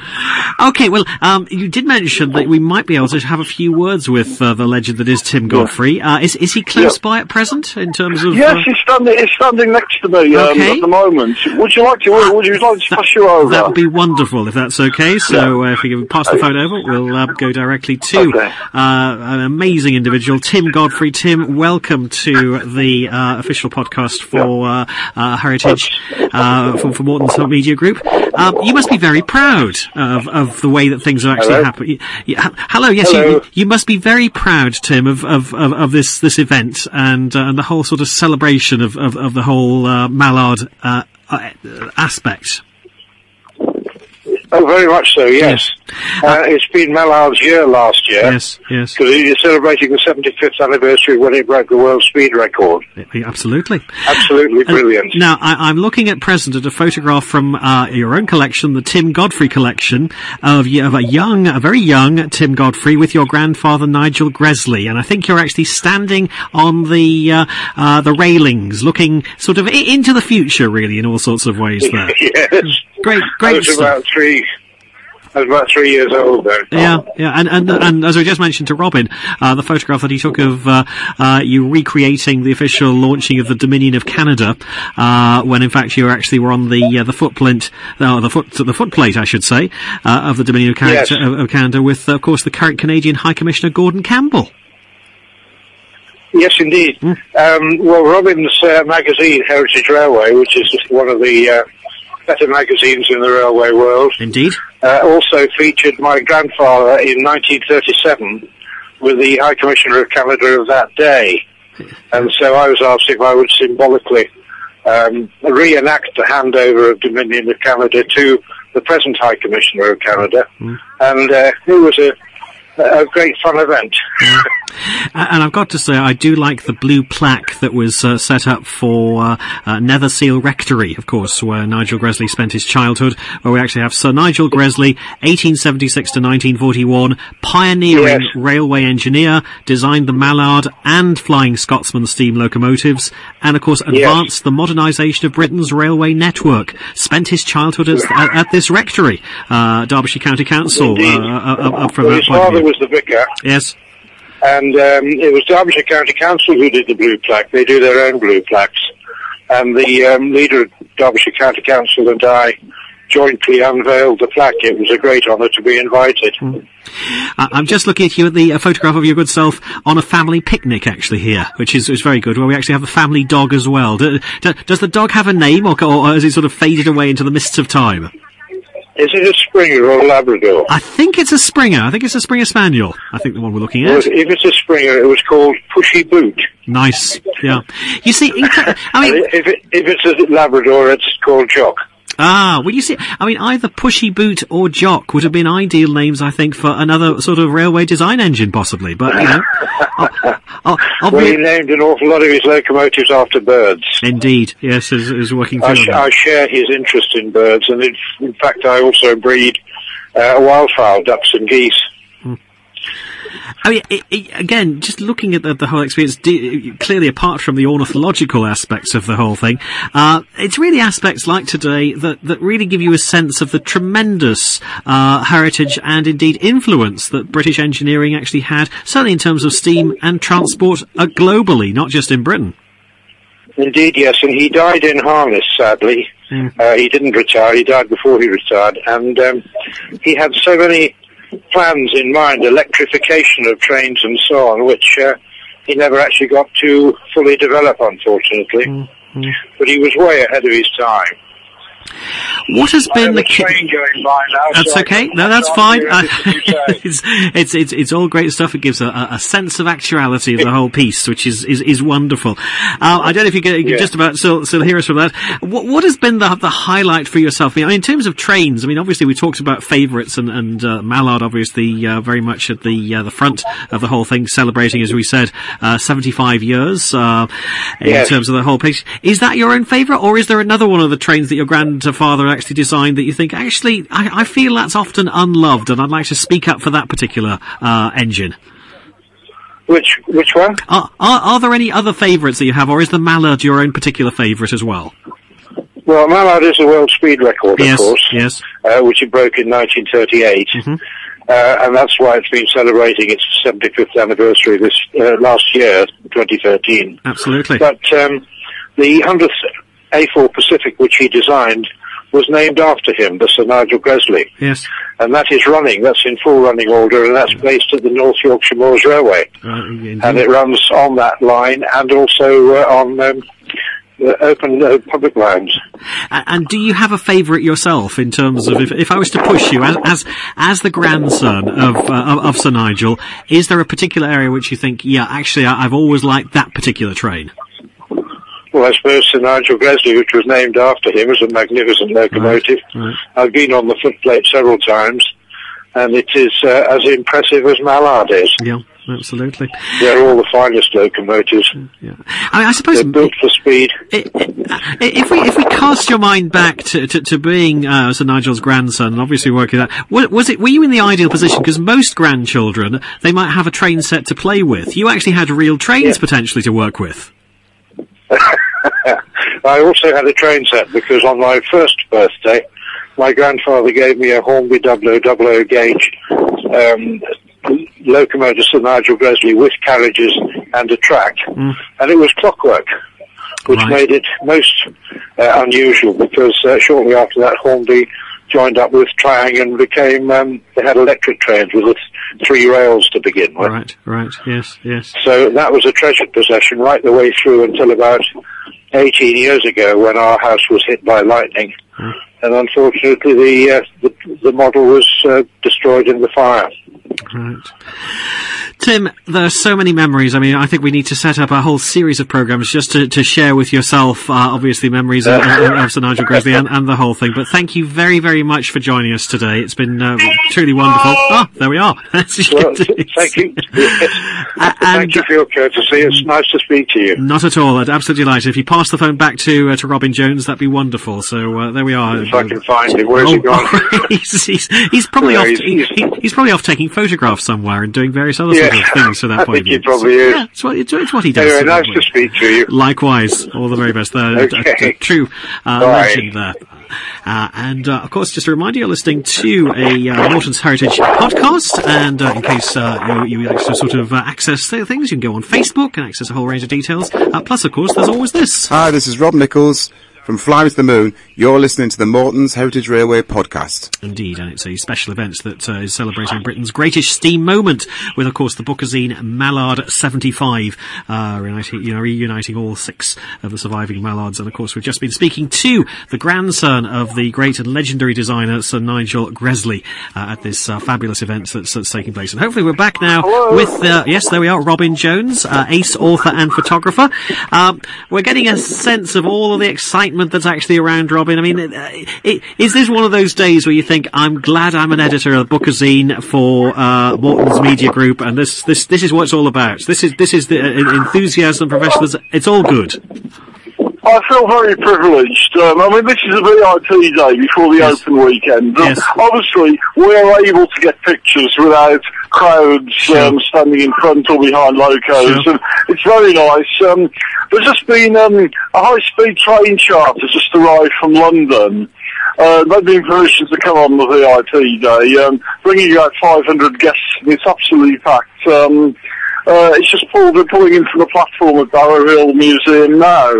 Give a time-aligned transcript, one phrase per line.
[0.69, 3.71] Okay, well, um, you did mention that we might be able to have a few
[3.71, 6.01] words with uh, the legend that is Tim Godfrey.
[6.01, 7.01] Uh, is is he close Yeah.
[7.01, 8.35] by at present in terms of?
[8.35, 9.17] Yes, uh, he's standing.
[9.17, 10.71] He's standing next to me um, Okay.
[10.73, 11.37] at the moment.
[11.57, 12.11] Would you like to?
[12.33, 13.49] Would you like to pass you over?
[13.51, 15.19] That would be wonderful if that's okay.
[15.19, 18.47] So uh, if we can pass the phone over, we'll uh, go directly to uh,
[18.73, 21.11] an amazing individual, Tim Godfrey.
[21.11, 25.91] Tim, welcome to the uh, official podcast for uh, uh, Heritage
[26.33, 28.05] uh, for, for Morton's Media Group.
[28.35, 31.97] Um, you must be very proud of, of the way that things are actually happening.
[32.27, 33.41] Hello, yes, You, Hello.
[33.53, 37.39] you must be very proud, Tim, of, of, of, of this this event and uh,
[37.39, 41.49] and the whole sort of celebration of, of, of the whole uh, Mallard uh, uh,
[41.97, 42.61] aspect.
[44.51, 45.71] Oh, very much so, yes.
[46.23, 48.31] Uh, it's been Mallard's year last year.
[48.31, 48.93] Yes, yes.
[48.93, 52.83] Because he's celebrating the 75th anniversary when he broke the world speed record.
[53.13, 53.79] Absolutely.
[54.07, 55.13] Absolutely brilliant.
[55.15, 58.81] Now, I, I'm looking at present at a photograph from uh, your own collection, the
[58.81, 60.09] Tim Godfrey collection,
[60.41, 64.97] of, of a young, a very young Tim Godfrey with your grandfather Nigel Gresley, and
[64.97, 70.13] I think you're actually standing on the uh, uh, the railings, looking sort of into
[70.13, 71.87] the future, really, in all sorts of ways.
[71.91, 72.63] There, yes.
[73.01, 73.79] great, I great was stuff.
[73.79, 74.38] about three.
[75.35, 76.61] I was about three years old then.
[76.71, 79.09] Yeah, yeah, and, and and as I just mentioned to Robin,
[79.39, 80.85] uh, the photograph that he took of uh,
[81.19, 84.55] uh, you recreating the official launching of the Dominion of Canada,
[84.97, 87.69] uh, when in fact you actually were on the uh, the footplate,
[87.99, 89.69] uh, the foot the footplate, I should say,
[90.03, 91.11] uh, of the Dominion of Canada, Yes.
[91.11, 94.49] of, of Canada with, of course, the current Canadian High Commissioner Gordon Campbell.
[96.33, 96.97] Yes, indeed.
[97.01, 97.13] Hmm.
[97.35, 101.63] Um, well, Robin's uh, magazine, Heritage Railway, which is one of the uh,
[102.27, 104.53] better magazines in the railway world, Indeed.
[104.83, 108.47] Uh, also featured my grandfather in 1937
[109.01, 111.45] with the High Commissioner of Canada of that day.
[112.11, 114.29] And so I was asked if I would symbolically
[114.85, 118.43] um, reenact the handover of Dominion of Canada to
[118.73, 120.45] the present High Commissioner of Canada.
[120.99, 122.11] And uh, it was a,
[122.79, 123.95] a great fun event.
[125.13, 128.47] And I've got to say, I do like the blue plaque that was uh, set
[128.47, 133.51] up for uh, uh, Netherseal Rectory, of course, where Nigel Gresley spent his childhood, where
[133.51, 134.93] we actually have Sir Nigel Gresley,
[135.23, 138.35] 1876 to 1941, pioneering Yes.
[138.35, 144.51] railway engineer, designed the Mallard and Flying Scotsman steam locomotives, and of course advanced the
[144.51, 146.75] modernisation of Britain's railway network.
[146.93, 151.93] Spent his childhood at, at, at this rectory, uh, Derbyshire County Council, uh, uh, up
[151.93, 152.68] from that point of view.
[152.69, 153.25] Was the vicar.
[153.43, 153.75] Yes.
[154.41, 157.51] And um, it was Derbyshire County Council who did the blue plaque.
[157.51, 158.81] They do their own blue plaques.
[159.49, 162.57] And the um, leader of Derbyshire County Council and I
[163.09, 164.53] jointly unveiled the plaque.
[164.59, 166.35] It was a great honour to be invited.
[167.37, 169.97] I- I'm just looking at you at the uh, photograph of your good self on
[169.97, 172.37] a family picnic, actually here, which is, is very good.
[172.37, 173.97] Where we actually have a family dog as well.
[173.97, 176.87] Do, do, does the dog have a name, or, or has it sort of faded
[176.87, 178.11] away into the mists of time?
[178.99, 180.65] Is it a Springer or a Labrador?
[180.69, 181.79] I think it's a Springer.
[181.81, 182.93] I think it's a Springer Spaniel.
[183.13, 184.05] I think the one we're looking Well, at.
[184.07, 186.39] if it's a Springer, it was called Pushy Boot.
[186.67, 187.19] Nice.
[187.41, 187.61] Yeah.
[188.03, 191.75] You see, I mean, if, it, if it's a Labrador, it's called Jock.
[192.19, 195.91] Ah, well, you see, I mean, either Pushy Boot or Jock would have been ideal
[195.93, 198.93] names, I think, for another sort of railway design engine, possibly.
[198.93, 199.41] But you know,
[200.65, 203.83] oh, oh, Well, he named an awful lot of his locomotives after birds.
[204.03, 207.95] indeed, yes, is, is working I, sh- I share his interest in birds, and in,
[208.19, 209.57] in fact, I also breed
[210.15, 211.79] uh, wildfowl, ducks and geese.
[213.63, 216.17] I mean, it, it, again, just looking at the, the whole experience,
[216.79, 219.59] clearly apart from the ornithological aspects of the whole thing,
[219.93, 223.59] uh, it's really aspects like today that, that really give you a sense of the
[223.59, 229.53] tremendous uh, heritage and indeed influence that British engineering actually had, certainly in terms of
[229.53, 232.53] steam and transport uh, globally, not just in Britain.
[233.57, 236.07] Indeed, yes, and he died in harness, sadly.
[236.31, 239.43] Uh, he didn't retire, he died before he retired, and um,
[240.03, 240.95] he had so many
[241.51, 245.13] plans in mind, electrification of trains and so on, which uh,
[245.65, 248.65] he never actually got to fully develop, unfortunately.
[249.57, 251.13] But he was way ahead of his time.
[252.57, 254.39] What has I been the train going by now.
[254.53, 255.07] That's so okay.
[255.09, 255.87] No, that's fine.
[255.89, 256.81] Uh, anything you say.
[256.83, 257.01] it's,
[257.35, 258.55] it's it's it's all great stuff.
[258.55, 261.81] It gives a, a sense of actuality of the whole piece, which is is, is
[261.83, 262.31] wonderful.
[262.39, 263.77] Uh, I don't know if you can, you can Yeah.
[263.77, 265.13] just about still still hear us from that.
[265.41, 267.57] What what has been the the highlight for yourself?
[267.57, 270.63] I mean, in terms of trains, I mean, obviously we talked about favourites and and
[270.63, 274.27] uh, Mallard, obviously uh, very much at the uh, the front of the whole thing,
[274.27, 277.27] celebrating as we said uh, seventy five years uh,
[277.79, 278.09] in Yes.
[278.09, 278.83] terms of the whole piece.
[279.03, 281.45] Is that your own favourite, or is there another one of the trains that your
[281.45, 285.89] grandfather actually designed that you think actually I, I feel that's often unloved, and I'd
[285.89, 288.35] like to speak up for that particular uh, engine?
[289.67, 290.55] Which which one?
[290.67, 293.59] Are, are are there any other favourites that you have, or is the Mallard your
[293.59, 294.93] own particular favourite as well?
[295.85, 298.41] Well, Mallard is a world speed record, of yes, course, yes.
[298.63, 300.73] uh, which it broke in 1938, Mm-hmm.
[301.27, 306.99] uh, and that's why it's been celebrating its 75th anniversary this uh, last year, 2013.
[307.05, 307.57] Absolutely.
[307.57, 308.25] But um,
[308.77, 309.29] the 100th
[309.91, 311.67] A4 Pacific, which he designed,
[312.11, 314.65] was named after him, the Sir Nigel Gresley, yes.
[314.99, 315.81] and that is running.
[315.83, 319.65] That's in full running order, and that's based at the North Yorkshire Moors Railway, Uh,
[319.65, 319.99] indeed.
[320.03, 323.21] and it runs on that line and also uh, on um,
[324.21, 325.55] open uh, public lines.
[326.09, 329.21] And do you have a favourite yourself in terms of if, if I was to
[329.23, 330.05] push you as as,
[330.37, 332.97] as the grandson of, uh, of of Sir Nigel,
[333.27, 336.53] is there a particular area which you think, yeah, actually, I, I've always liked that
[336.53, 337.31] particular train?
[338.51, 342.59] Well, I suppose Sir Nigel Gresley, which was named after him, was a magnificent locomotive.
[342.75, 342.95] right.
[343.15, 345.07] I've been on the footplate several times,
[345.75, 348.33] and it is uh, as impressive as Mallard is.
[348.41, 348.57] Yeah,
[348.89, 349.49] absolutely.
[349.79, 351.51] They're all the finest locomotives.
[351.79, 351.93] Yeah.
[352.31, 353.71] I, mean, I suppose They're built for speed.
[353.93, 354.25] i- i-
[354.81, 358.39] if we if we cast your mind back to to, to being uh, Sir Nigel's
[358.39, 361.37] grandson, and obviously working that, was, was it were you in the ideal position?
[361.37, 364.75] Because most grandchildren they might have a train set to play with.
[364.75, 367.11] You actually had real trains potentially to work with.
[368.11, 372.41] I also had a train set because on my first birthday,
[372.97, 375.91] my grandfather gave me a Hornby 0000 gauge
[376.53, 377.01] um,
[377.85, 380.13] locomotive Sir Nigel Gresley with carriages
[380.53, 381.55] and a track, and
[381.91, 382.67] it was clockwork,
[383.45, 383.69] which Right.
[383.69, 384.53] made it most
[385.17, 387.87] uh, unusual because uh, shortly after that Hornby
[388.29, 391.77] joined up with Triang and became um, they had electric trains with
[392.25, 393.51] three rails to begin with.
[393.51, 394.93] Right, right, yes, yes.
[395.03, 398.01] So that was a treasured possession right the way through until about
[398.73, 401.53] 18 years ago when our house was hit by lightning.
[402.21, 406.49] And unfortunately the, uh, the, the model was uh, destroyed in the fire.
[407.13, 407.37] Right.
[408.59, 410.13] Tim, there are so many memories.
[410.15, 412.73] I mean, I think we need to set up a whole series of programs just
[412.73, 416.47] to, to share with yourself, uh, obviously, memories of, of, of Sir Nigel Gresley and,
[416.49, 417.13] and the whole thing.
[417.15, 419.39] But thank you very, very much for joining us today.
[419.39, 419.97] It's been uh,
[420.31, 420.91] truly wonderful.
[420.91, 421.75] Ah, there we are.
[422.33, 422.53] Well,
[422.95, 423.33] thank you.
[424.39, 425.81] Uh, Thank you for your courtesy.
[425.81, 426.95] It's nice to speak to you.
[426.97, 427.57] not at all.
[427.57, 428.29] I'd absolutely delighted.
[428.29, 431.01] If you pass the phone back to uh, to Robin Jones, that'd be wonderful.
[431.01, 432.01] So uh, there we are.
[432.01, 432.87] If I can find it.
[432.87, 433.45] Where's Oh, it gone?
[433.89, 435.27] he's, he's, he's probably off.
[435.27, 438.63] he's- he- he- he's probably off taking photographs somewhere and doing various other Yeah, sort
[438.63, 439.37] of things for that I point.
[439.37, 439.69] think he of view.
[439.71, 440.13] probably is.
[440.15, 441.25] Yeah, it's what, it's, it's what he does.
[441.31, 442.45] Anyway, nice to speak to you.
[442.47, 443.95] Likewise, all the very best.
[443.95, 444.73] Uh, a- a- a, Okay.
[444.73, 445.07] true
[445.45, 446.33] uh, legend there.
[447.05, 450.77] Uh, and uh, of course, just a reminder, you're listening to a uh, Morton's Heritage
[450.77, 451.65] podcast.
[451.67, 454.91] And uh, in case uh, you, you like to sort of uh, access th- things,
[454.91, 456.93] you can go on Facebook and access a whole range of details.
[456.93, 458.47] Uh, plus, of course, there's always this.
[458.47, 459.71] Hi, this is Rob Nichols
[460.09, 460.95] from Fly with the Moon.
[461.13, 463.83] You're listening to the Morton's Heritage Railway podcast.
[463.83, 468.07] Indeed, and it's a special event that uh, is celebrating Britain's greatest steam moment, with,
[468.07, 473.37] of course, the Bookazine Mallard 75, uh, reuniting, you know, reuniting all six of the
[473.37, 474.17] surviving Mallards.
[474.17, 477.93] And, of course, we've just been speaking to the grandson of the great and legendary
[477.93, 479.63] designer, Sir Nigel Gresley,
[479.95, 482.13] uh, at this uh, fabulous event that's, that's taking place.
[482.13, 483.35] And hopefully we're back now Hello.
[483.35, 486.89] with, uh, yes, there we are, Robin Jones, uh, ace author and photographer.
[487.31, 491.19] Um, we're getting a sense of all of the excitement that's actually around Robin.
[491.19, 491.69] I mean, uh,
[492.05, 495.13] i- is this one of those days where you think, I'm glad I'm an editor
[495.13, 499.27] of Bookazine for uh, Morton's Media Group, and this, this, this is what it's all
[499.27, 499.59] about.
[499.67, 502.01] This is this is the uh, enthusiasm, professionalism.
[502.11, 502.73] It's all good.
[503.81, 505.35] I feel very privileged.
[505.37, 507.81] Um, I mean, this is a VIP day before the Yes.
[507.81, 508.55] open weekend.
[508.57, 508.81] Yes.
[508.97, 515.25] Obviously, we're able to get pictures without crowds um, standing in front or behind locos,
[515.27, 516.61] and it's very nice.
[516.67, 516.89] Um,
[517.31, 521.69] there's just been um, a high-speed train charter just arrived from London.
[522.17, 526.81] Uh, they've been permission to come on the VIP day, um, bringing about 500 guests,
[527.01, 528.27] and it's absolutely packed.
[528.27, 528.75] Um,
[529.27, 533.13] uh, it's just pulled, pulling in from the platform at Barrow Hill Museum now.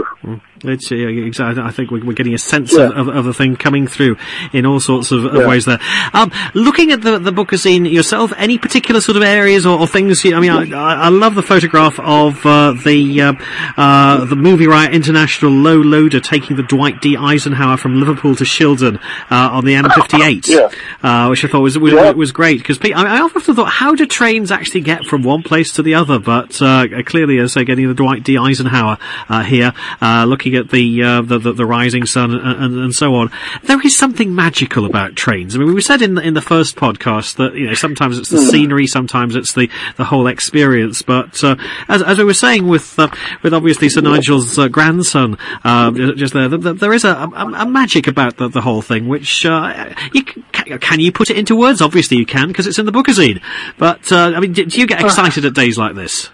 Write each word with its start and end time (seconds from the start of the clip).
It's, 0.64 0.92
exactly. 0.92 1.64
I 1.64 1.72
think 1.72 1.92
we're, 1.92 2.04
we're 2.04 2.14
getting 2.14 2.34
a 2.34 2.38
sense 2.38 2.74
Yeah. 2.74 2.90
of, 2.90 3.08
of, 3.08 3.16
of 3.16 3.26
the 3.26 3.34
thing 3.34 3.56
coming 3.56 3.88
through 3.88 4.18
in 4.52 4.66
all 4.66 4.80
sorts 4.80 5.12
of, 5.12 5.26
of 5.26 5.34
Yeah. 5.36 5.48
ways 5.48 5.66
there. 5.66 5.80
Um, 6.14 6.32
looking 6.54 6.92
at 6.92 7.02
the, 7.02 7.18
the 7.20 7.32
bookazine 7.32 7.90
yourself, 7.92 8.34
any 8.38 8.58
particular 8.58 9.00
sort 9.02 9.16
of 9.16 9.24
areas 9.24 9.66
or, 9.66 9.80
or 9.80 9.88
things? 9.88 10.24
You, 10.26 10.36
I 10.36 10.40
mean, 10.40 10.74
I, 10.74 11.06
I 11.06 11.10
love 11.10 11.36
the 11.36 11.42
photograph 11.42 12.00
of 12.00 12.46
uh, 12.46 12.74
the 12.74 13.22
uh, 13.22 13.34
uh, 13.78 14.26
the 14.26 14.36
Moveright 14.36 14.92
international 14.92 15.52
low 15.52 15.78
loader 15.78 16.20
taking 16.20 16.58
the 16.58 16.64
Dwight 16.64 17.02
D 17.02 17.16
Eisenhower 17.18 17.78
from 17.78 18.00
Liverpool 18.00 18.36
to 18.36 18.44
Shildon 18.44 18.98
uh, 19.32 19.50
on 19.52 19.66
the 19.66 19.74
M58, 19.76 20.48
Yeah. 20.48 20.70
uh, 21.04 21.28
which 21.30 21.46
I 21.46 21.48
thought 21.48 21.62
was 21.62 21.78
was, 21.80 21.94
was 22.16 22.32
great 22.32 22.60
because 22.60 22.80
I, 22.84 22.92
I 22.92 23.20
often 23.22 23.56
thought, 23.56 23.70
how 23.70 23.96
do 23.96 24.06
trains 24.06 24.52
actually 24.52 24.82
get 24.82 25.06
from 25.06 25.24
one 25.24 25.44
place 25.44 25.74
to 25.74 25.84
the 25.84 25.96
other? 25.96 26.20
But 26.20 26.62
uh, 26.62 26.88
clearly, 27.06 27.38
as 27.40 27.54
they're 27.54 27.64
getting 27.64 27.88
the 27.88 27.94
Dwight 27.94 28.24
D 28.24 28.38
Eisenhower 28.38 28.98
uh, 29.30 29.44
here, 29.44 29.74
uh, 30.02 30.26
looking 30.50 30.66
at 30.66 30.72
the, 30.72 31.04
uh, 31.04 31.22
the, 31.22 31.40
the 31.40 31.54
the 31.54 31.66
rising 31.66 32.06
sun 32.06 32.32
and, 32.32 32.64
and, 32.64 32.78
and 32.78 32.96
so 32.96 33.16
on, 33.16 33.32
there 33.64 33.80
is 33.82 33.98
something 33.98 34.34
magical 34.34 34.86
about 34.86 35.16
trains. 35.16 35.56
I 35.56 35.60
mean, 35.60 35.74
we 35.74 35.82
said 35.82 36.02
in 36.02 36.16
the, 36.16 36.22
in 36.22 36.34
the 36.34 36.42
first 36.42 36.76
podcast 36.76 37.36
that 37.38 37.56
you 37.56 37.68
know 37.68 37.74
sometimes 37.74 38.18
it's 38.18 38.30
the 38.30 38.40
scenery, 38.40 38.88
sometimes 38.88 39.36
it's 39.36 39.54
the, 39.54 39.70
the 39.98 40.06
whole 40.06 40.28
experience. 40.28 41.02
But 41.02 41.44
uh, 41.44 41.56
as, 41.88 42.02
as 42.02 42.18
we 42.18 42.24
were 42.24 42.34
saying 42.34 42.68
with 42.68 42.98
uh, 42.98 43.10
with 43.44 43.54
obviously 43.54 43.90
Sir 43.90 44.02
Nigel's 44.02 44.58
uh, 44.58 44.68
grandson, 44.68 45.38
uh, 45.64 45.92
just 45.92 46.34
there, 46.34 46.50
th- 46.50 46.62
th- 46.62 46.80
there 46.80 46.94
is 46.94 47.04
a, 47.04 47.10
a, 47.10 47.54
a 47.60 47.66
magic 47.66 48.08
about 48.08 48.38
the, 48.38 48.48
the 48.48 48.62
whole 48.62 48.82
thing, 48.82 49.08
which 49.08 49.46
uh, 49.46 49.94
you 50.14 50.24
can, 50.24 50.80
can 50.80 51.00
you 51.00 51.12
put 51.12 51.30
it 51.30 51.38
into 51.38 51.56
words? 51.56 51.82
Obviously, 51.82 52.18
you 52.18 52.26
can 52.26 52.48
because 52.48 52.68
it's 52.68 52.80
in 52.80 52.86
the 52.86 52.92
bookazine. 52.92 53.42
But 53.78 54.12
uh, 54.12 54.34
I 54.36 54.40
mean, 54.40 54.54
do, 54.54 54.66
do 54.66 54.80
you 54.80 54.88
get 54.88 55.04
excited 55.04 55.46
at 55.46 55.54
days 55.54 55.78
like 55.78 55.96
this? 55.96 56.30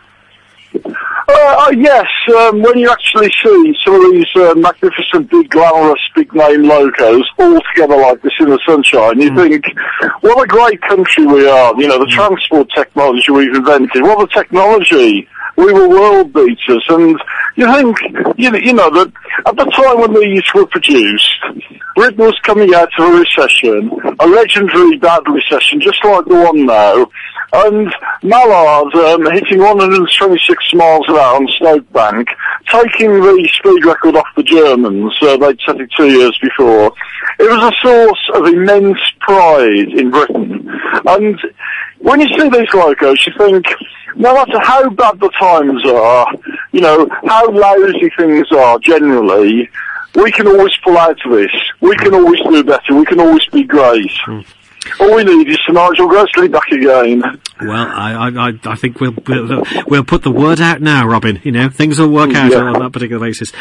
Uh, 1.56 1.68
uh, 1.68 1.72
yes, 1.72 2.08
um, 2.38 2.62
when 2.62 2.78
you 2.78 2.90
actually 2.90 3.32
see 3.42 3.76
some 3.84 3.96
of 3.96 4.12
these 4.12 4.28
uh, 4.36 4.54
magnificent, 4.56 5.30
big, 5.30 5.50
glamorous, 5.50 6.02
big-name 6.14 6.64
locos 6.64 7.24
all 7.40 7.60
together 7.74 7.96
like 7.96 8.22
this 8.22 8.34
in 8.42 8.50
the 8.50 8.60
sunshine, 8.66 9.20
you 9.22 9.34
think, 9.36 9.66
what 10.20 10.44
a 10.44 10.48
great 10.48 10.82
country 10.82 11.26
we 11.26 11.48
are. 11.48 11.74
You 11.78 11.88
know, 11.88 12.00
the 12.00 12.08
transport 12.08 12.68
technology 12.76 13.32
we've 13.32 13.56
invented, 13.56 14.02
what 14.04 14.30
a 14.30 14.34
technology. 14.34 15.28
We 15.56 15.72
were 15.72 15.88
world 15.88 16.34
beaters, 16.34 16.84
and 16.90 17.18
you 17.56 17.74
think, 17.74 17.98
you 18.38 18.52
know, 18.52 18.58
you 18.58 18.74
know 18.74 18.90
that 18.90 19.14
at 19.46 19.56
the 19.56 19.66
time 19.66 20.02
when 20.02 20.14
these 20.14 20.44
were 20.54 20.66
produced, 20.66 21.40
Britain 21.96 22.26
was 22.26 22.38
coming 22.44 22.76
out 22.76 22.90
of 23.00 23.14
a 23.14 23.20
recession, 23.20 23.90
a 24.20 24.28
legendary 24.28 24.98
bad 24.98 25.24
recession, 25.30 25.80
just 25.80 26.04
like 26.04 26.26
the 26.26 26.36
one 26.36 26.66
now, 26.66 27.10
and 27.54 27.94
Mallard 28.24 28.94
um, 28.96 29.32
hitting 29.32 29.60
126 29.60 30.74
miles 30.74 31.06
an 31.08 31.16
hour 31.16 31.36
on 31.36 31.48
Stoke 31.48 31.92
Bank, 31.94 32.28
taking 32.68 33.12
the 33.12 33.50
speed 33.54 33.86
record 33.86 34.16
off 34.16 34.28
the 34.36 34.44
Germans. 34.44 35.16
Uh, 35.22 35.38
they'd 35.38 35.60
set 35.66 35.80
it 35.80 35.90
two 35.96 36.10
years 36.10 36.38
before. 36.42 36.94
It 37.40 37.50
was 37.50 37.74
a 37.74 37.88
source 37.88 38.30
of 38.34 38.48
immense 38.48 39.00
pride 39.20 39.90
in 39.90 40.12
Britain. 40.12 40.70
And 41.06 41.40
when 42.00 42.22
you 42.22 42.28
see 42.38 42.50
these 42.50 42.74
locos, 42.74 43.26
you 43.28 43.34
think, 43.38 43.66
no 44.16 44.34
matter 44.34 44.60
how 44.60 44.90
bad 44.90 45.20
the 45.20 45.30
times 45.30 45.86
are, 45.86 46.28
you 46.72 46.82
know, 46.82 47.08
how 47.26 47.50
lousy 47.52 48.10
things 48.18 48.52
are 48.52 48.80
generally, 48.80 49.70
we 50.16 50.32
can 50.32 50.48
always 50.48 50.76
pull 50.84 50.98
out 50.98 51.24
of 51.26 51.32
this. 51.32 51.52
We 51.82 51.96
can 51.98 52.14
always 52.14 52.40
do 52.42 52.64
better. 52.64 52.96
We 52.96 53.06
can 53.06 53.20
always 53.20 53.46
be 53.48 53.64
great. 53.64 54.12
All 55.00 55.16
we 55.16 55.24
need 55.24 55.50
is 55.50 55.58
Sir 55.66 55.74
Nigel 55.74 56.08
Gresley 56.08 56.48
back 56.48 56.68
again. 56.72 57.22
Well, 57.62 57.72
I, 57.72 58.30
I, 58.30 58.60
I 58.66 58.76
think 58.76 59.00
we'll, 59.00 59.14
we'll 59.28 59.64
we'll 59.88 60.04
put 60.04 60.24
the 60.24 60.32
word 60.32 60.60
out 60.60 60.82
now, 60.82 61.08
Robin. 61.08 61.40
You 61.44 61.52
know, 61.54 61.70
things 61.70 62.00
will 62.00 62.10
work 62.10 62.34
out 62.36 62.52
Yeah. 62.52 62.60
on 62.60 62.74
that 62.82 62.92
particular 62.92 63.26
basis. 63.26 63.52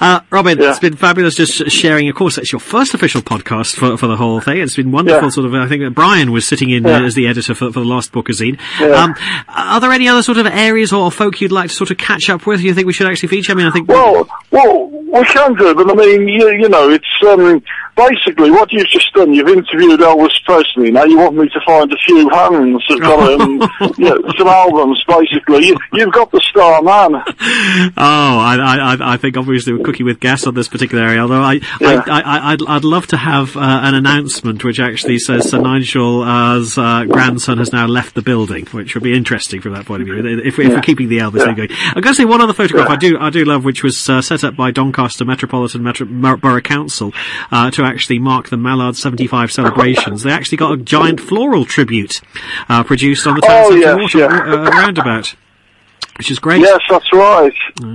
Uh, 0.00 0.20
Robin, 0.30 0.58
Yeah. 0.58 0.70
it's 0.70 0.78
been 0.78 0.96
fabulous 0.96 1.36
just 1.36 1.70
sharing. 1.70 2.08
Of 2.08 2.14
course, 2.16 2.36
it's 2.38 2.52
your 2.52 2.60
first 2.60 2.92
official 2.94 3.22
podcast 3.22 3.76
for, 3.76 3.96
for 3.96 4.06
the 4.06 4.16
whole 4.16 4.40
thing. 4.40 4.58
It's 4.58 4.76
been 4.76 4.92
wonderful. 4.92 5.24
Yeah. 5.24 5.30
Sort 5.30 5.46
of, 5.46 5.54
I 5.54 5.66
think 5.68 5.82
that 5.82 5.92
Brian 5.94 6.32
was 6.32 6.46
sitting 6.46 6.70
in 6.70 6.84
uh, 6.86 7.00
as 7.02 7.14
the 7.14 7.26
editor 7.28 7.54
for, 7.54 7.72
for 7.72 7.80
the 7.80 7.86
last 7.86 8.12
bookazine. 8.12 8.58
Yeah. 8.78 8.88
Um, 8.88 9.14
are 9.48 9.80
there 9.80 9.92
any 9.92 10.06
other 10.08 10.22
sort 10.22 10.38
of 10.38 10.46
areas 10.46 10.92
or 10.92 11.10
folk 11.10 11.40
you'd 11.40 11.52
like 11.52 11.70
to 11.70 11.74
sort 11.74 11.90
of 11.90 11.98
catch 11.98 12.28
up 12.28 12.46
with? 12.46 12.60
You 12.60 12.74
think 12.74 12.86
we 12.86 12.92
should 12.92 13.06
actually 13.06 13.28
feature? 13.30 13.52
I 13.52 13.54
mean, 13.54 13.66
I 13.66 13.70
think. 13.70 13.88
Well, 13.88 14.28
well, 14.50 14.88
we 14.90 15.24
can 15.24 15.54
do, 15.54 15.74
but 15.74 15.90
I 15.90 15.94
mean, 15.94 16.28
you, 16.28 16.50
you 16.50 16.68
know, 16.68 16.90
it's 16.90 17.06
um, 17.26 17.62
basically 17.96 18.50
what 18.50 18.72
you've 18.72 18.86
just 18.88 19.12
done. 19.14 19.32
You've 19.34 19.48
interviewed 19.48 20.00
Elvis 20.00 20.42
Presley. 20.44 20.90
Now 20.90 21.04
you 21.04 21.18
want 21.18 21.36
me 21.36 21.48
to 21.48 21.60
find 21.66 21.92
a 21.92 21.96
few 22.06 22.28
hands 22.30 22.84
who've 22.88 23.00
got 23.00 23.40
um, 23.40 23.60
you 23.98 24.04
know, 24.10 24.22
some 24.38 24.48
albums. 24.48 25.02
Basically, 25.06 25.66
you, 25.68 25.76
you've 25.92 26.12
got 26.12 26.30
the 26.30 26.40
star 26.40 26.82
man. 26.82 27.22
Oh, 27.96 28.38
I, 28.38 28.56
I, 28.60 28.94
I- 28.94 29.10
I 29.12 29.16
think 29.16 29.36
obviously 29.36 29.72
we're 29.72 29.84
cooking 29.84 30.06
with 30.06 30.20
gas 30.20 30.46
on 30.46 30.54
this 30.54 30.68
particular 30.68 31.04
area. 31.04 31.20
Although 31.20 31.42
I, 31.42 31.54
Yeah. 31.80 32.02
I, 32.06 32.20
I, 32.20 32.52
I'd, 32.52 32.62
I'd 32.66 32.84
love 32.84 33.06
to 33.08 33.16
have 33.16 33.56
uh, 33.56 33.60
an 33.82 33.94
announcement 33.94 34.62
which 34.62 34.78
actually 34.78 35.18
says 35.18 35.50
Sir 35.50 35.58
Nigel's 35.60 36.78
uh, 36.78 37.04
grandson 37.08 37.58
has 37.58 37.72
now 37.72 37.86
left 37.86 38.14
the 38.14 38.22
building, 38.22 38.66
which 38.66 38.94
would 38.94 39.02
be 39.02 39.16
interesting 39.16 39.60
from 39.60 39.72
that 39.74 39.86
point 39.86 40.02
of 40.02 40.06
view. 40.06 40.16
If, 40.44 40.56
we, 40.58 40.66
if 40.66 40.72
we're 40.74 40.80
keeping 40.80 41.08
the 41.08 41.18
Elvis 41.18 41.44
thing 41.44 41.56
going, 41.56 41.70
I'm 41.70 41.94
going 42.02 42.14
to 42.14 42.14
say 42.14 42.24
one 42.24 42.40
other 42.40 42.52
photograph 42.52 42.88
I 42.88 42.96
do, 42.96 43.18
I 43.18 43.30
do 43.30 43.44
love, 43.44 43.64
which 43.64 43.82
was 43.82 44.08
uh, 44.08 44.22
set 44.22 44.44
up 44.44 44.54
by 44.56 44.70
Doncaster 44.70 45.24
Metropolitan 45.24 45.82
Metro, 45.82 46.06
Borough 46.36 46.60
Council 46.60 47.12
uh, 47.50 47.70
to 47.88 47.94
actually 47.94 48.18
mark 48.18 48.48
the 48.48 48.56
Mallard 48.56 48.96
75 48.96 49.52
celebrations. 49.52 50.22
They 50.22 50.30
actually 50.32 50.58
got 50.58 50.72
a 50.72 50.76
giant 50.76 51.20
floral 51.20 51.64
tribute 51.64 52.20
uh, 52.68 52.82
produced 52.84 53.26
on 53.26 53.34
the 53.36 53.40
town 53.42 53.64
Oh, 53.66 53.74
yes, 53.74 53.96
water 53.98 54.18
yeah. 54.18 54.26
uh, 54.26 54.70
roundabout. 54.70 55.34
Which 56.18 56.30
is 56.30 56.38
great. 56.38 56.60
Yes, 56.60 56.80
that's 56.90 57.10
right. 57.14 57.54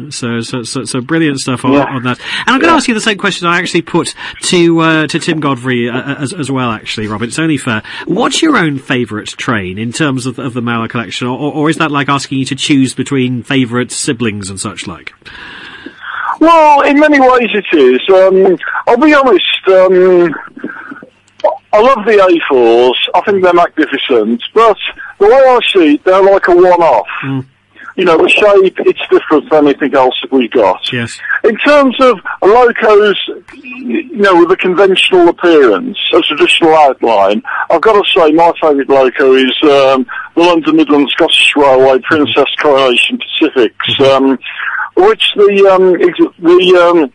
So, 0.09 0.41
so, 0.41 0.63
so, 0.63 0.83
so 0.83 0.99
brilliant 0.99 1.39
stuff 1.39 1.63
on, 1.63 1.73
Yeah. 1.73 1.83
on 1.83 2.01
that. 2.03 2.19
And 2.47 2.49
I'm 2.55 2.59
going 2.59 2.71
to 2.71 2.75
ask 2.75 2.87
you 2.87 2.95
the 2.95 3.01
same 3.01 3.19
question 3.19 3.45
I 3.47 3.59
actually 3.59 3.83
put 3.83 4.15
to 4.43 4.79
uh, 4.79 5.07
to 5.07 5.19
Tim 5.19 5.39
Godfrey 5.39 5.89
uh, 5.89 6.15
as, 6.15 6.33
as 6.33 6.49
well. 6.49 6.71
Actually, 6.71 7.05
Robert, 7.05 7.25
it's 7.27 7.37
only 7.37 7.57
fair. 7.57 7.83
What's 8.07 8.41
your 8.41 8.57
own 8.57 8.79
favourite 8.79 9.27
train 9.27 9.77
in 9.77 9.91
terms 9.91 10.25
of, 10.25 10.39
of 10.39 10.55
the 10.55 10.61
Mallard 10.63 10.89
collection, 10.89 11.27
or, 11.27 11.37
or 11.53 11.69
is 11.69 11.77
that 11.77 11.91
like 11.91 12.09
asking 12.09 12.39
you 12.39 12.45
to 12.45 12.55
choose 12.55 12.95
between 12.95 13.43
favourite 13.43 13.91
siblings 13.91 14.49
and 14.49 14.59
such 14.59 14.87
like? 14.87 15.13
Well, 16.45 16.81
in 16.81 16.99
many 16.99 17.19
ways 17.19 17.49
it 17.53 17.65
is. 17.75 17.99
Um, 18.07 18.55
I'll 18.85 18.97
be 18.97 19.15
honest. 19.15 19.67
Um, 19.67 20.31
I 21.73 21.81
love 21.81 22.05
the 22.05 22.39
A4s. 22.51 23.09
I 23.15 23.21
think 23.21 23.43
they're 23.43 23.51
magnificent. 23.51 24.43
But 24.53 24.77
the 25.19 25.25
way 25.25 25.33
I 25.33 25.59
see 25.73 25.95
it, 25.95 26.03
they're 26.03 26.21
like 26.21 26.47
a 26.47 26.55
one-off. 26.55 27.07
You 27.97 28.05
know, 28.05 28.17
the 28.17 28.29
shape, 28.29 28.75
it's 28.79 28.99
different 29.09 29.49
than 29.49 29.67
anything 29.67 29.95
else 29.95 30.13
that 30.21 30.31
we've 30.31 30.51
got. 30.51 30.91
Yes. 30.93 31.17
In 31.45 31.57
terms 31.57 31.95
of 31.99 32.19
locos, 32.43 33.17
you 33.53 34.17
know, 34.17 34.39
with 34.41 34.51
a 34.51 34.57
conventional 34.57 35.29
appearance, 35.29 35.97
a 36.13 36.21
traditional 36.21 36.75
outline, 36.75 37.41
I've 37.71 37.81
got 37.81 37.93
to 37.93 38.03
say 38.11 38.33
my 38.33 38.51
favourite 38.61 38.89
loco 38.89 39.33
is 39.33 39.57
um, 39.63 40.05
the 40.35 40.41
London 40.41 40.75
Midland 40.75 41.09
Scottish 41.09 41.53
Railway 41.55 41.99
Princess 42.03 42.53
Coronation 42.61 43.17
Pacifics, 43.17 43.99
um, 44.01 44.37
which 44.95 45.23
the 45.35 45.69
um, 45.71 45.95
ex- 46.01 46.35
the 46.39 46.75
um, 46.81 47.11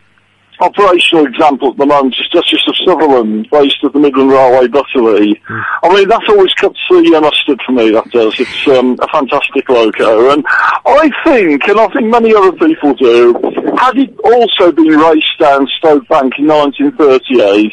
operational 0.61 1.25
example 1.25 1.71
at 1.71 1.77
the 1.77 1.85
moment 1.85 2.15
is 2.19 2.27
Duchess 2.29 2.67
of 2.67 2.75
Sutherland, 2.85 3.47
based 3.51 3.83
at 3.83 3.93
the 3.93 3.99
Midland 3.99 4.31
Railway 4.31 4.67
Butterley. 4.67 5.39
I 5.83 5.93
mean, 5.93 6.07
that 6.07 6.21
always 6.29 6.53
cuts 6.53 6.79
the 6.89 7.15
uh, 7.15 7.21
mustard 7.21 7.61
for 7.65 7.71
me, 7.71 7.91
that 7.91 8.09
does. 8.11 8.39
It's 8.39 8.67
um, 8.67 8.97
a 9.01 9.07
fantastic 9.07 9.67
loco. 9.67 10.31
And 10.31 10.45
I 10.47 11.09
think, 11.23 11.67
and 11.67 11.79
I 11.79 11.87
think 11.87 12.05
many 12.05 12.33
other 12.33 12.51
people 12.53 12.93
do, 12.93 13.33
had 13.77 13.97
it 13.97 14.15
also 14.23 14.71
been 14.71 14.97
raced 14.97 15.39
down 15.39 15.67
Stoke 15.77 16.07
Bank 16.07 16.33
in 16.37 16.47
1938, 16.47 17.71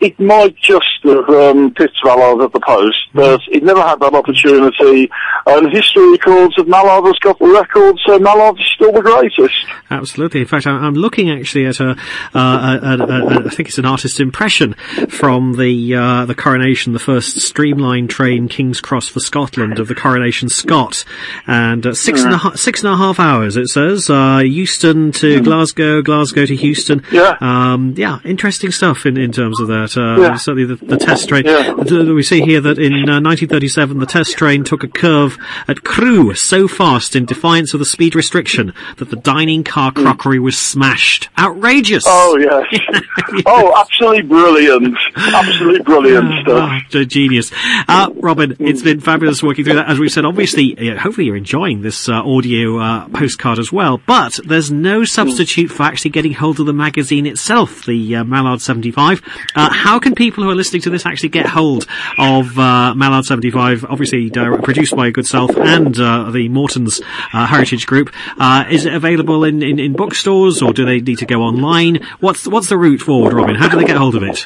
it 0.00 0.18
might 0.20 0.56
just 0.56 1.02
have 1.02 1.28
um, 1.28 1.74
pipped 1.74 1.98
Mallard 2.04 2.42
at 2.42 2.52
the 2.52 2.60
post, 2.60 2.98
but 3.14 3.40
it 3.50 3.62
never 3.64 3.82
had 3.82 3.98
that 4.00 4.14
opportunity. 4.14 5.10
And 5.46 5.72
history 5.72 6.12
records 6.12 6.58
of 6.58 6.68
Mallard 6.68 7.06
has 7.06 7.18
got 7.18 7.38
the 7.38 7.48
record, 7.48 7.98
so 8.06 8.18
Mallard 8.18 8.60
is 8.60 8.66
still 8.74 8.92
the 8.92 9.02
greatest. 9.02 9.66
Absolutely. 9.90 10.40
In 10.40 10.46
fact, 10.46 10.66
I'm, 10.66 10.94
looking 10.94 11.30
actually 11.30 11.66
at 11.66 11.80
a, 11.80 11.90
uh, 12.34 12.78
a, 12.82 12.86
a, 12.86 13.06
a, 13.06 13.46
I 13.46 13.50
think 13.50 13.68
it's 13.68 13.78
an 13.78 13.86
artist's 13.86 14.20
impression 14.20 14.74
from 15.08 15.56
the 15.56 15.94
uh, 15.94 16.24
the 16.26 16.34
coronation, 16.34 16.92
the 16.92 16.98
first 16.98 17.40
streamlined 17.40 18.10
train 18.10 18.48
King's 18.48 18.80
Cross 18.80 19.08
for 19.08 19.20
Scotland 19.20 19.78
of 19.78 19.88
the 19.88 19.94
Coronation 19.94 20.48
Scott, 20.48 21.04
and 21.46 21.86
uh, 21.86 21.94
six 21.94 22.22
and 22.22 22.34
a 22.34 22.38
half 22.38 22.56
six 22.56 22.82
and 22.82 22.92
a 22.92 22.96
half 22.96 23.20
hours. 23.20 23.56
It 23.56 23.68
says 23.68 24.10
uh, 24.10 24.42
Euston 24.44 25.12
to 25.12 25.40
Glasgow, 25.40 26.02
Glasgow 26.02 26.46
to 26.46 26.54
Euston. 26.54 27.02
Yeah. 27.12 27.36
um, 27.40 27.94
yeah, 27.96 28.18
interesting 28.24 28.70
stuff 28.70 29.06
in, 29.06 29.16
in 29.16 29.32
terms 29.32 29.60
of 29.60 29.68
that. 29.68 29.87
Uh, 29.96 30.16
Yeah. 30.18 30.36
Certainly, 30.36 30.74
the, 30.76 30.84
the 30.84 30.96
test 30.96 31.28
train. 31.28 31.44
Yeah. 31.46 31.72
We 31.72 32.22
see 32.22 32.40
here 32.42 32.60
that 32.60 32.78
in 32.78 32.92
uh, 33.08 33.20
1937, 33.20 33.98
the 33.98 34.06
test 34.06 34.36
train 34.36 34.64
took 34.64 34.82
a 34.84 34.88
curve 34.88 35.36
at 35.66 35.84
Crewe 35.84 36.34
so 36.34 36.68
fast 36.68 37.14
in 37.16 37.24
defiance 37.24 37.72
of 37.74 37.80
the 37.80 37.84
speed 37.86 38.14
restriction 38.14 38.72
that 38.96 39.10
the 39.10 39.16
dining 39.16 39.64
car 39.64 39.92
crockery 39.92 40.38
was 40.38 40.56
smashed. 40.58 41.28
Outrageous! 41.38 42.04
Oh 42.06 42.36
yes. 42.38 43.02
oh, 43.46 43.72
absolutely 43.80 44.22
brilliant. 44.22 44.96
Absolutely 45.16 45.82
brilliant 45.82 46.28
stuff. 46.42 46.68
Ah, 46.70 46.80
g- 46.90 47.06
genius. 47.06 47.50
Uh, 47.88 48.10
Robin, 48.16 48.56
it's 48.58 48.82
been 48.82 49.00
fabulous 49.00 49.42
working 49.42 49.64
through 49.64 49.74
that. 49.74 49.88
As 49.88 49.98
we've 49.98 50.10
said, 50.12 50.24
obviously, 50.24 50.76
uh, 50.90 50.98
hopefully 50.98 51.26
you're 51.26 51.36
enjoying 51.36 51.82
this 51.82 52.08
uh, 52.08 52.14
audio 52.22 52.78
uh, 52.78 53.08
postcard 53.08 53.58
as 53.58 53.72
well, 53.72 54.00
but 54.06 54.38
there's 54.44 54.70
no 54.70 55.04
substitute 55.04 55.68
for 55.70 55.82
actually 55.84 56.10
getting 56.10 56.32
hold 56.32 56.60
of 56.60 56.66
the 56.66 56.72
magazine 56.72 57.26
itself, 57.26 57.84
the 57.86 58.16
uh, 58.16 58.24
Mallard 58.24 58.60
75. 58.60 59.22
How 59.78 60.00
can 60.00 60.16
people 60.16 60.42
who 60.42 60.50
are 60.50 60.56
listening 60.56 60.82
to 60.82 60.90
this 60.90 61.06
actually 61.06 61.28
get 61.28 61.46
hold 61.46 61.86
of 62.18 62.58
uh, 62.58 62.94
Mallard 62.96 63.24
75, 63.24 63.84
obviously 63.84 64.30
uh, 64.32 64.56
produced 64.60 64.96
by 64.96 65.10
Good 65.10 65.26
Self 65.26 65.56
and 65.56 65.98
uh, 66.00 66.32
the 66.32 66.48
Morton's 66.48 67.00
uh, 67.32 67.46
Heritage 67.46 67.86
Group? 67.86 68.12
Uh, 68.36 68.64
is 68.68 68.86
it 68.86 68.92
available 68.92 69.44
in, 69.44 69.62
in, 69.62 69.78
in 69.78 69.92
bookstores 69.92 70.62
or 70.62 70.72
do 70.72 70.84
they 70.84 71.00
need 71.00 71.18
to 71.18 71.26
go 71.26 71.42
online? 71.42 72.04
What's, 72.18 72.48
what's 72.48 72.68
the 72.68 72.76
route 72.76 73.00
forward, 73.00 73.32
Robin? 73.32 73.54
How 73.54 73.68
do 73.68 73.78
they 73.78 73.84
get 73.84 73.96
hold 73.96 74.16
of 74.16 74.24
it? 74.24 74.44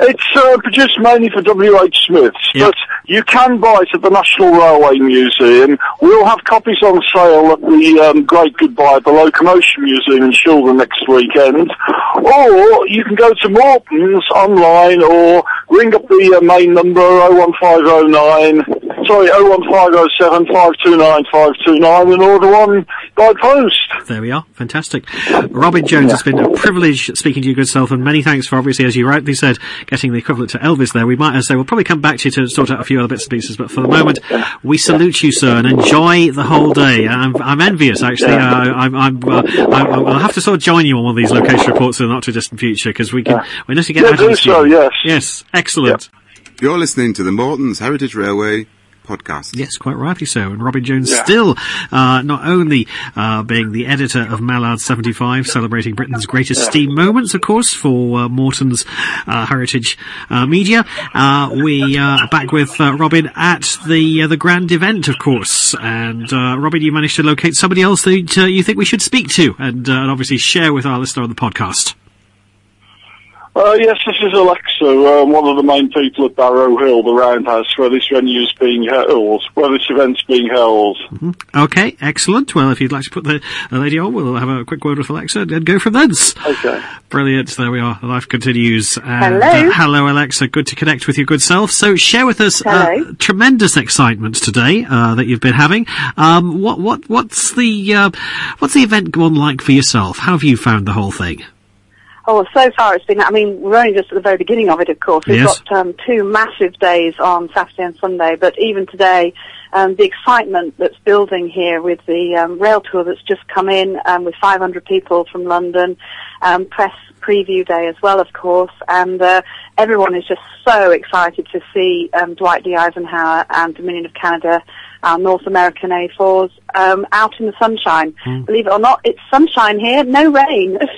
It's 0.00 0.24
uh, 0.36 0.56
produced 0.58 0.98
mainly 1.00 1.30
for 1.30 1.42
W.H. 1.42 1.96
Smiths, 2.06 2.50
Yeah. 2.54 2.66
but 2.66 2.74
you 3.06 3.22
can 3.24 3.58
buy 3.60 3.78
it 3.82 3.88
at 3.94 4.02
the 4.02 4.10
National 4.10 4.52
Railway 4.52 4.98
Museum. 4.98 5.78
We'll 6.00 6.24
have 6.26 6.42
copies 6.44 6.82
on 6.82 7.00
sale 7.14 7.52
at 7.52 7.60
the 7.60 8.00
um, 8.10 8.24
Great 8.24 8.56
Goodbye 8.56 8.96
at 8.96 9.04
the 9.04 9.12
Locomotion 9.12 9.84
Museum 9.84 10.24
in 10.24 10.30
Shildon 10.32 10.76
next 10.76 11.06
weekend. 11.08 11.72
Or 12.16 12.86
you 12.88 13.04
can 13.04 13.14
go 13.14 13.32
to 13.32 13.48
Morton's 13.48 14.24
online 14.34 15.02
or 15.02 15.44
ring 15.70 15.94
up 15.94 16.06
the 16.08 16.36
uh, 16.38 16.44
main 16.44 16.74
number 16.74 17.00
01509, 17.00 18.64
sorry, 19.06 19.28
01507 19.28 20.46
529 20.46 21.24
529 21.32 22.12
and 22.12 22.22
order 22.22 22.50
one 22.50 22.86
by 23.16 23.32
post. 23.40 23.78
There 24.08 24.20
we 24.20 24.30
are. 24.30 24.44
Fantastic. 24.52 25.04
Robin 25.50 25.86
Jones, 25.86 26.12
it's 26.12 26.22
been 26.22 26.38
a 26.38 26.50
privilege 26.50 27.10
speaking 27.16 27.42
to 27.42 27.48
you, 27.48 27.54
good 27.54 27.68
self, 27.68 27.90
and 27.90 28.02
many 28.04 28.22
thanks 28.22 28.46
for 28.46 28.56
obviously, 28.56 28.84
as 28.84 28.96
you 28.96 29.06
rightly 29.08 29.34
said, 29.34 29.58
getting 29.86 30.12
the 30.12 30.18
equivalent 30.18 30.50
to 30.50 30.58
Elvis 30.58 30.92
there. 30.92 31.06
We 31.06 31.16
might 31.16 31.36
as 31.36 31.46
say 31.46 31.54
we'll 31.56 31.64
probably 31.64 31.84
come 31.84 32.00
back 32.00 32.18
to 32.18 32.28
you 32.28 32.32
to 32.32 32.48
sort 32.48 32.70
out 32.70 32.80
a 32.80 32.84
few 32.84 32.98
other 32.98 33.08
bits 33.08 33.24
and 33.24 33.30
pieces, 33.30 33.56
but 33.56 33.70
for 33.70 33.80
the 33.82 33.88
moment, 33.88 34.18
we 34.62 34.78
salute 34.78 35.22
you, 35.22 35.32
sir, 35.32 35.56
and 35.56 35.66
enjoy 35.66 36.30
the 36.32 36.42
whole 36.42 36.72
day. 36.72 37.06
I'm, 37.06 37.36
I'm 37.36 37.60
envious, 37.60 38.02
actually. 38.02 38.32
Uh, 38.34 38.38
I'm, 38.38 38.94
I'm, 38.94 39.24
uh, 39.24 39.42
I, 39.46 39.82
I'll 39.88 40.18
have 40.18 40.34
to 40.34 40.40
sort 40.40 40.56
of 40.56 40.62
join 40.62 40.86
you 40.86 40.96
on 40.98 41.04
one 41.04 41.10
of 41.12 41.16
these 41.16 41.30
location 41.30 41.72
reports 41.72 42.00
in 42.00 42.06
the 42.08 42.12
not 42.12 42.22
too 42.24 42.32
distant 42.32 42.58
future 42.60 42.90
because 42.90 43.12
we 43.12 43.22
can, 43.22 43.44
we 43.68 43.74
need 43.74 43.84
to 43.84 43.92
get 43.92 44.02
Yeah, 44.02 44.08
out 44.08 44.14
of 44.14 44.18
do 44.20 44.28
the 44.30 44.36
so, 44.36 44.40
studio. 44.62 44.64
yes. 44.82 44.92
Yes, 45.04 45.44
excellent. 45.54 46.08
You're 46.60 46.78
listening 46.78 47.12
to 47.14 47.22
the 47.22 47.32
Morton's 47.32 47.78
Heritage 47.80 48.14
Railway 48.14 48.66
podcast. 49.06 49.56
Yes, 49.56 49.76
quite 49.76 49.96
rightly 49.96 50.26
so. 50.26 50.50
And 50.52 50.62
Robin 50.62 50.84
Jones 50.84 51.10
Yeah. 51.10 51.24
still 51.24 51.54
uh, 51.92 52.22
not 52.22 52.46
only 52.46 52.86
uh, 53.14 53.42
being 53.42 53.72
the 53.72 53.86
editor 53.86 54.22
of 54.22 54.40
Mallard 54.40 54.80
75, 54.80 55.46
celebrating 55.46 55.94
Britain's 55.94 56.26
greatest 56.26 56.64
steam 56.66 56.94
moments, 56.94 57.34
of 57.34 57.40
course, 57.40 57.72
for 57.72 58.18
uh, 58.20 58.28
Morton's 58.28 58.84
uh, 59.26 59.46
Heritage 59.46 59.96
uh, 60.30 60.46
Media. 60.46 60.84
Uh, 61.14 61.50
we 61.54 61.96
uh, 61.96 62.02
are 62.02 62.28
back 62.28 62.52
with 62.52 62.80
uh, 62.80 62.94
Robin 62.96 63.30
at 63.36 63.76
the 63.86 64.22
uh, 64.22 64.26
the 64.26 64.36
grand 64.36 64.72
event, 64.72 65.08
of 65.08 65.18
course. 65.18 65.74
And 65.80 66.32
uh, 66.32 66.56
Robin, 66.58 66.82
you 66.82 66.92
managed 66.92 67.16
to 67.16 67.22
locate 67.22 67.54
somebody 67.54 67.82
else 67.82 68.02
that 68.02 68.38
uh, 68.38 68.44
you 68.44 68.62
think 68.62 68.78
we 68.78 68.84
should 68.84 69.02
speak 69.02 69.28
to 69.30 69.54
and, 69.58 69.88
uh, 69.88 69.92
and 69.92 70.10
obviously 70.10 70.38
share 70.38 70.72
with 70.72 70.84
our 70.86 70.98
listener 70.98 71.22
on 71.22 71.28
the 71.28 71.34
podcast. 71.34 71.94
Uh, 73.56 73.72
yes, 73.80 73.96
this 74.06 74.16
is 74.20 74.34
Alexa, 74.34 74.84
um, 74.84 75.32
one 75.32 75.48
of 75.48 75.56
the 75.56 75.62
main 75.62 75.88
people 75.90 76.26
at 76.26 76.36
Barrow 76.36 76.76
Hill, 76.76 77.02
the 77.02 77.14
Roundhouse, 77.14 77.78
where 77.78 77.88
this 77.88 78.06
venue 78.12 78.42
is 78.42 78.52
being 78.60 78.84
held, 78.86 79.42
where 79.54 79.70
this 79.70 79.86
event's 79.88 80.22
being 80.24 80.46
held. 80.46 80.98
Okay, 81.54 81.96
excellent. 82.02 82.54
Well, 82.54 82.70
if 82.70 82.82
you'd 82.82 82.92
like 82.92 83.04
to 83.04 83.10
put 83.10 83.24
the, 83.24 83.42
the 83.70 83.78
lady 83.78 83.98
on, 83.98 84.12
we'll 84.12 84.34
have 84.36 84.50
a 84.50 84.66
quick 84.66 84.84
word 84.84 84.98
with 84.98 85.08
Alexa 85.08 85.40
and 85.40 85.64
go 85.64 85.78
from 85.78 85.94
thence. 85.94 86.36
Okay. 86.46 86.82
Brilliant. 87.08 87.56
There 87.56 87.70
we 87.70 87.80
are. 87.80 87.98
Life 88.02 88.28
continues. 88.28 88.98
And, 88.98 89.42
Hello. 89.42 89.68
uh, 89.68 89.72
hello, 89.72 90.06
Alexa. 90.06 90.48
Good 90.48 90.66
to 90.66 90.76
connect 90.76 91.06
with 91.06 91.16
your 91.16 91.24
good 91.24 91.40
self. 91.40 91.70
So, 91.70 91.96
share 91.96 92.26
with 92.26 92.42
us 92.42 92.60
uh, 92.66 93.14
tremendous 93.18 93.78
excitement 93.78 94.34
today 94.34 94.84
uh, 94.86 95.14
that 95.14 95.26
you've 95.28 95.40
been 95.40 95.54
having. 95.54 95.86
Um, 96.18 96.60
what 96.60 96.78
what 96.78 97.08
what's 97.08 97.54
the 97.54 97.94
uh, 97.94 98.10
what's 98.58 98.74
the 98.74 98.82
event 98.82 99.12
gone 99.12 99.34
like 99.34 99.62
for 99.62 99.72
yourself? 99.72 100.18
How 100.18 100.32
have 100.32 100.44
you 100.44 100.58
found 100.58 100.86
the 100.86 100.92
whole 100.92 101.10
thing? 101.10 101.42
Oh, 102.28 102.44
so 102.52 102.70
far 102.76 102.96
it's 102.96 103.04
been, 103.04 103.20
I 103.20 103.30
mean, 103.30 103.60
we're 103.60 103.76
only 103.76 103.94
just 103.94 104.10
at 104.10 104.16
the 104.16 104.20
very 104.20 104.36
beginning 104.36 104.68
of 104.68 104.80
it, 104.80 104.88
of 104.88 104.98
course. 104.98 105.24
We've 105.26 105.36
Yes. 105.36 105.60
got 105.60 105.78
um, 105.78 105.94
two 106.04 106.24
massive 106.24 106.74
days 106.80 107.14
on 107.20 107.48
Saturday 107.54 107.84
and 107.84 107.96
Sunday, 107.98 108.34
but 108.34 108.58
even 108.58 108.86
today, 108.86 109.32
um, 109.72 109.94
the 109.94 110.04
excitement 110.04 110.74
that's 110.76 110.98
building 111.04 111.48
here 111.48 111.80
with 111.80 112.00
the 112.06 112.34
um, 112.34 112.58
rail 112.58 112.80
tour 112.80 113.04
that's 113.04 113.22
just 113.22 113.46
come 113.48 113.68
in 113.68 114.00
um, 114.06 114.24
with 114.24 114.34
500 114.40 114.84
people 114.84 115.24
from 115.30 115.44
London, 115.44 115.96
um, 116.42 116.64
press 116.66 116.94
preview 117.20 117.64
day 117.66 117.86
as 117.86 117.96
well, 118.02 118.18
of 118.20 118.32
course, 118.32 118.72
and 118.88 119.20
uh, 119.22 119.42
everyone 119.78 120.14
is 120.16 120.24
just 120.26 120.40
so 120.64 120.90
excited 120.90 121.46
to 121.52 121.60
see 121.72 122.10
um, 122.12 122.34
Dwight 122.34 122.64
D. 122.64 122.74
Eisenhower 122.74 123.44
and 123.50 123.74
Dominion 123.74 124.06
of 124.06 124.14
Canada, 124.14 124.62
our 125.02 125.18
North 125.18 125.46
American 125.46 125.90
A4s, 125.90 126.50
um, 126.76 127.06
out 127.12 127.38
in 127.40 127.46
the 127.46 127.54
sunshine. 127.58 128.14
Believe 128.44 128.66
it 128.66 128.72
or 128.72 128.78
not, 128.78 129.00
it's 129.04 129.18
sunshine 129.30 129.78
here, 129.78 130.04
no 130.04 130.30
rain. 130.30 130.78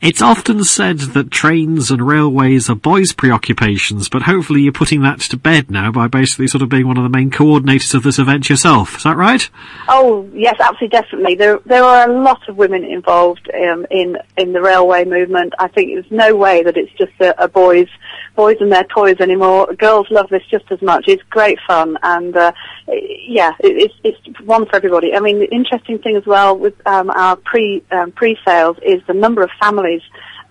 It's 0.00 0.20
often 0.20 0.64
said 0.64 0.98
that 0.98 1.30
trains 1.30 1.92
and 1.92 2.04
railways 2.04 2.68
are 2.68 2.74
boys' 2.74 3.12
preoccupations, 3.12 4.08
but 4.08 4.22
hopefully 4.22 4.62
you're 4.62 4.72
putting 4.72 5.02
that 5.02 5.20
to 5.20 5.36
bed 5.36 5.70
now 5.70 5.92
by 5.92 6.08
basically 6.08 6.48
sort 6.48 6.62
of 6.62 6.68
being 6.68 6.88
one 6.88 6.96
of 6.96 7.04
the 7.04 7.08
main 7.08 7.30
coordinators 7.30 7.94
of 7.94 8.02
this 8.02 8.18
event 8.18 8.50
yourself. 8.50 8.96
Is 8.96 9.04
that 9.04 9.16
right? 9.16 9.48
Oh 9.88 10.28
yes, 10.34 10.56
absolutely, 10.58 10.88
definitely. 10.88 11.34
There 11.36 11.60
there 11.66 11.84
are 11.84 12.10
a 12.10 12.20
lot 12.20 12.48
of 12.48 12.56
women 12.56 12.84
involved 12.84 13.48
um, 13.54 13.86
in 13.92 14.18
in 14.36 14.52
the 14.52 14.60
railway 14.60 15.04
movement. 15.04 15.54
I 15.60 15.68
think 15.68 15.92
there's 15.94 16.10
no 16.10 16.34
way 16.34 16.64
that 16.64 16.76
it's 16.76 16.92
just 16.94 17.12
a, 17.20 17.44
a 17.44 17.46
boys 17.46 17.88
boys 18.34 18.56
and 18.60 18.72
their 18.72 18.84
toys 18.84 19.16
anymore. 19.20 19.72
Girls 19.74 20.08
love 20.10 20.28
this 20.30 20.42
just 20.50 20.70
as 20.72 20.80
much. 20.82 21.04
It's 21.06 21.22
great 21.30 21.58
fun, 21.66 21.96
and 22.02 22.36
uh, 22.36 22.52
yeah, 22.88 23.52
it, 23.60 23.92
it's 24.04 24.18
it's 24.26 24.40
one 24.40 24.66
for 24.66 24.80
everybody. 24.82 25.14
I 25.14 25.20
mean, 25.20 25.38
the 25.38 25.48
interesting 25.54 26.00
thing 26.00 26.16
as 26.16 26.26
well 26.26 26.58
with 26.58 26.74
um, 26.88 27.08
our 27.10 27.36
pre 27.36 27.84
um, 27.92 28.10
pre 28.10 28.36
sales 28.44 28.76
is 28.84 29.00
the 29.06 29.14
number 29.14 29.42
of 29.42 29.50
families. 29.60 30.02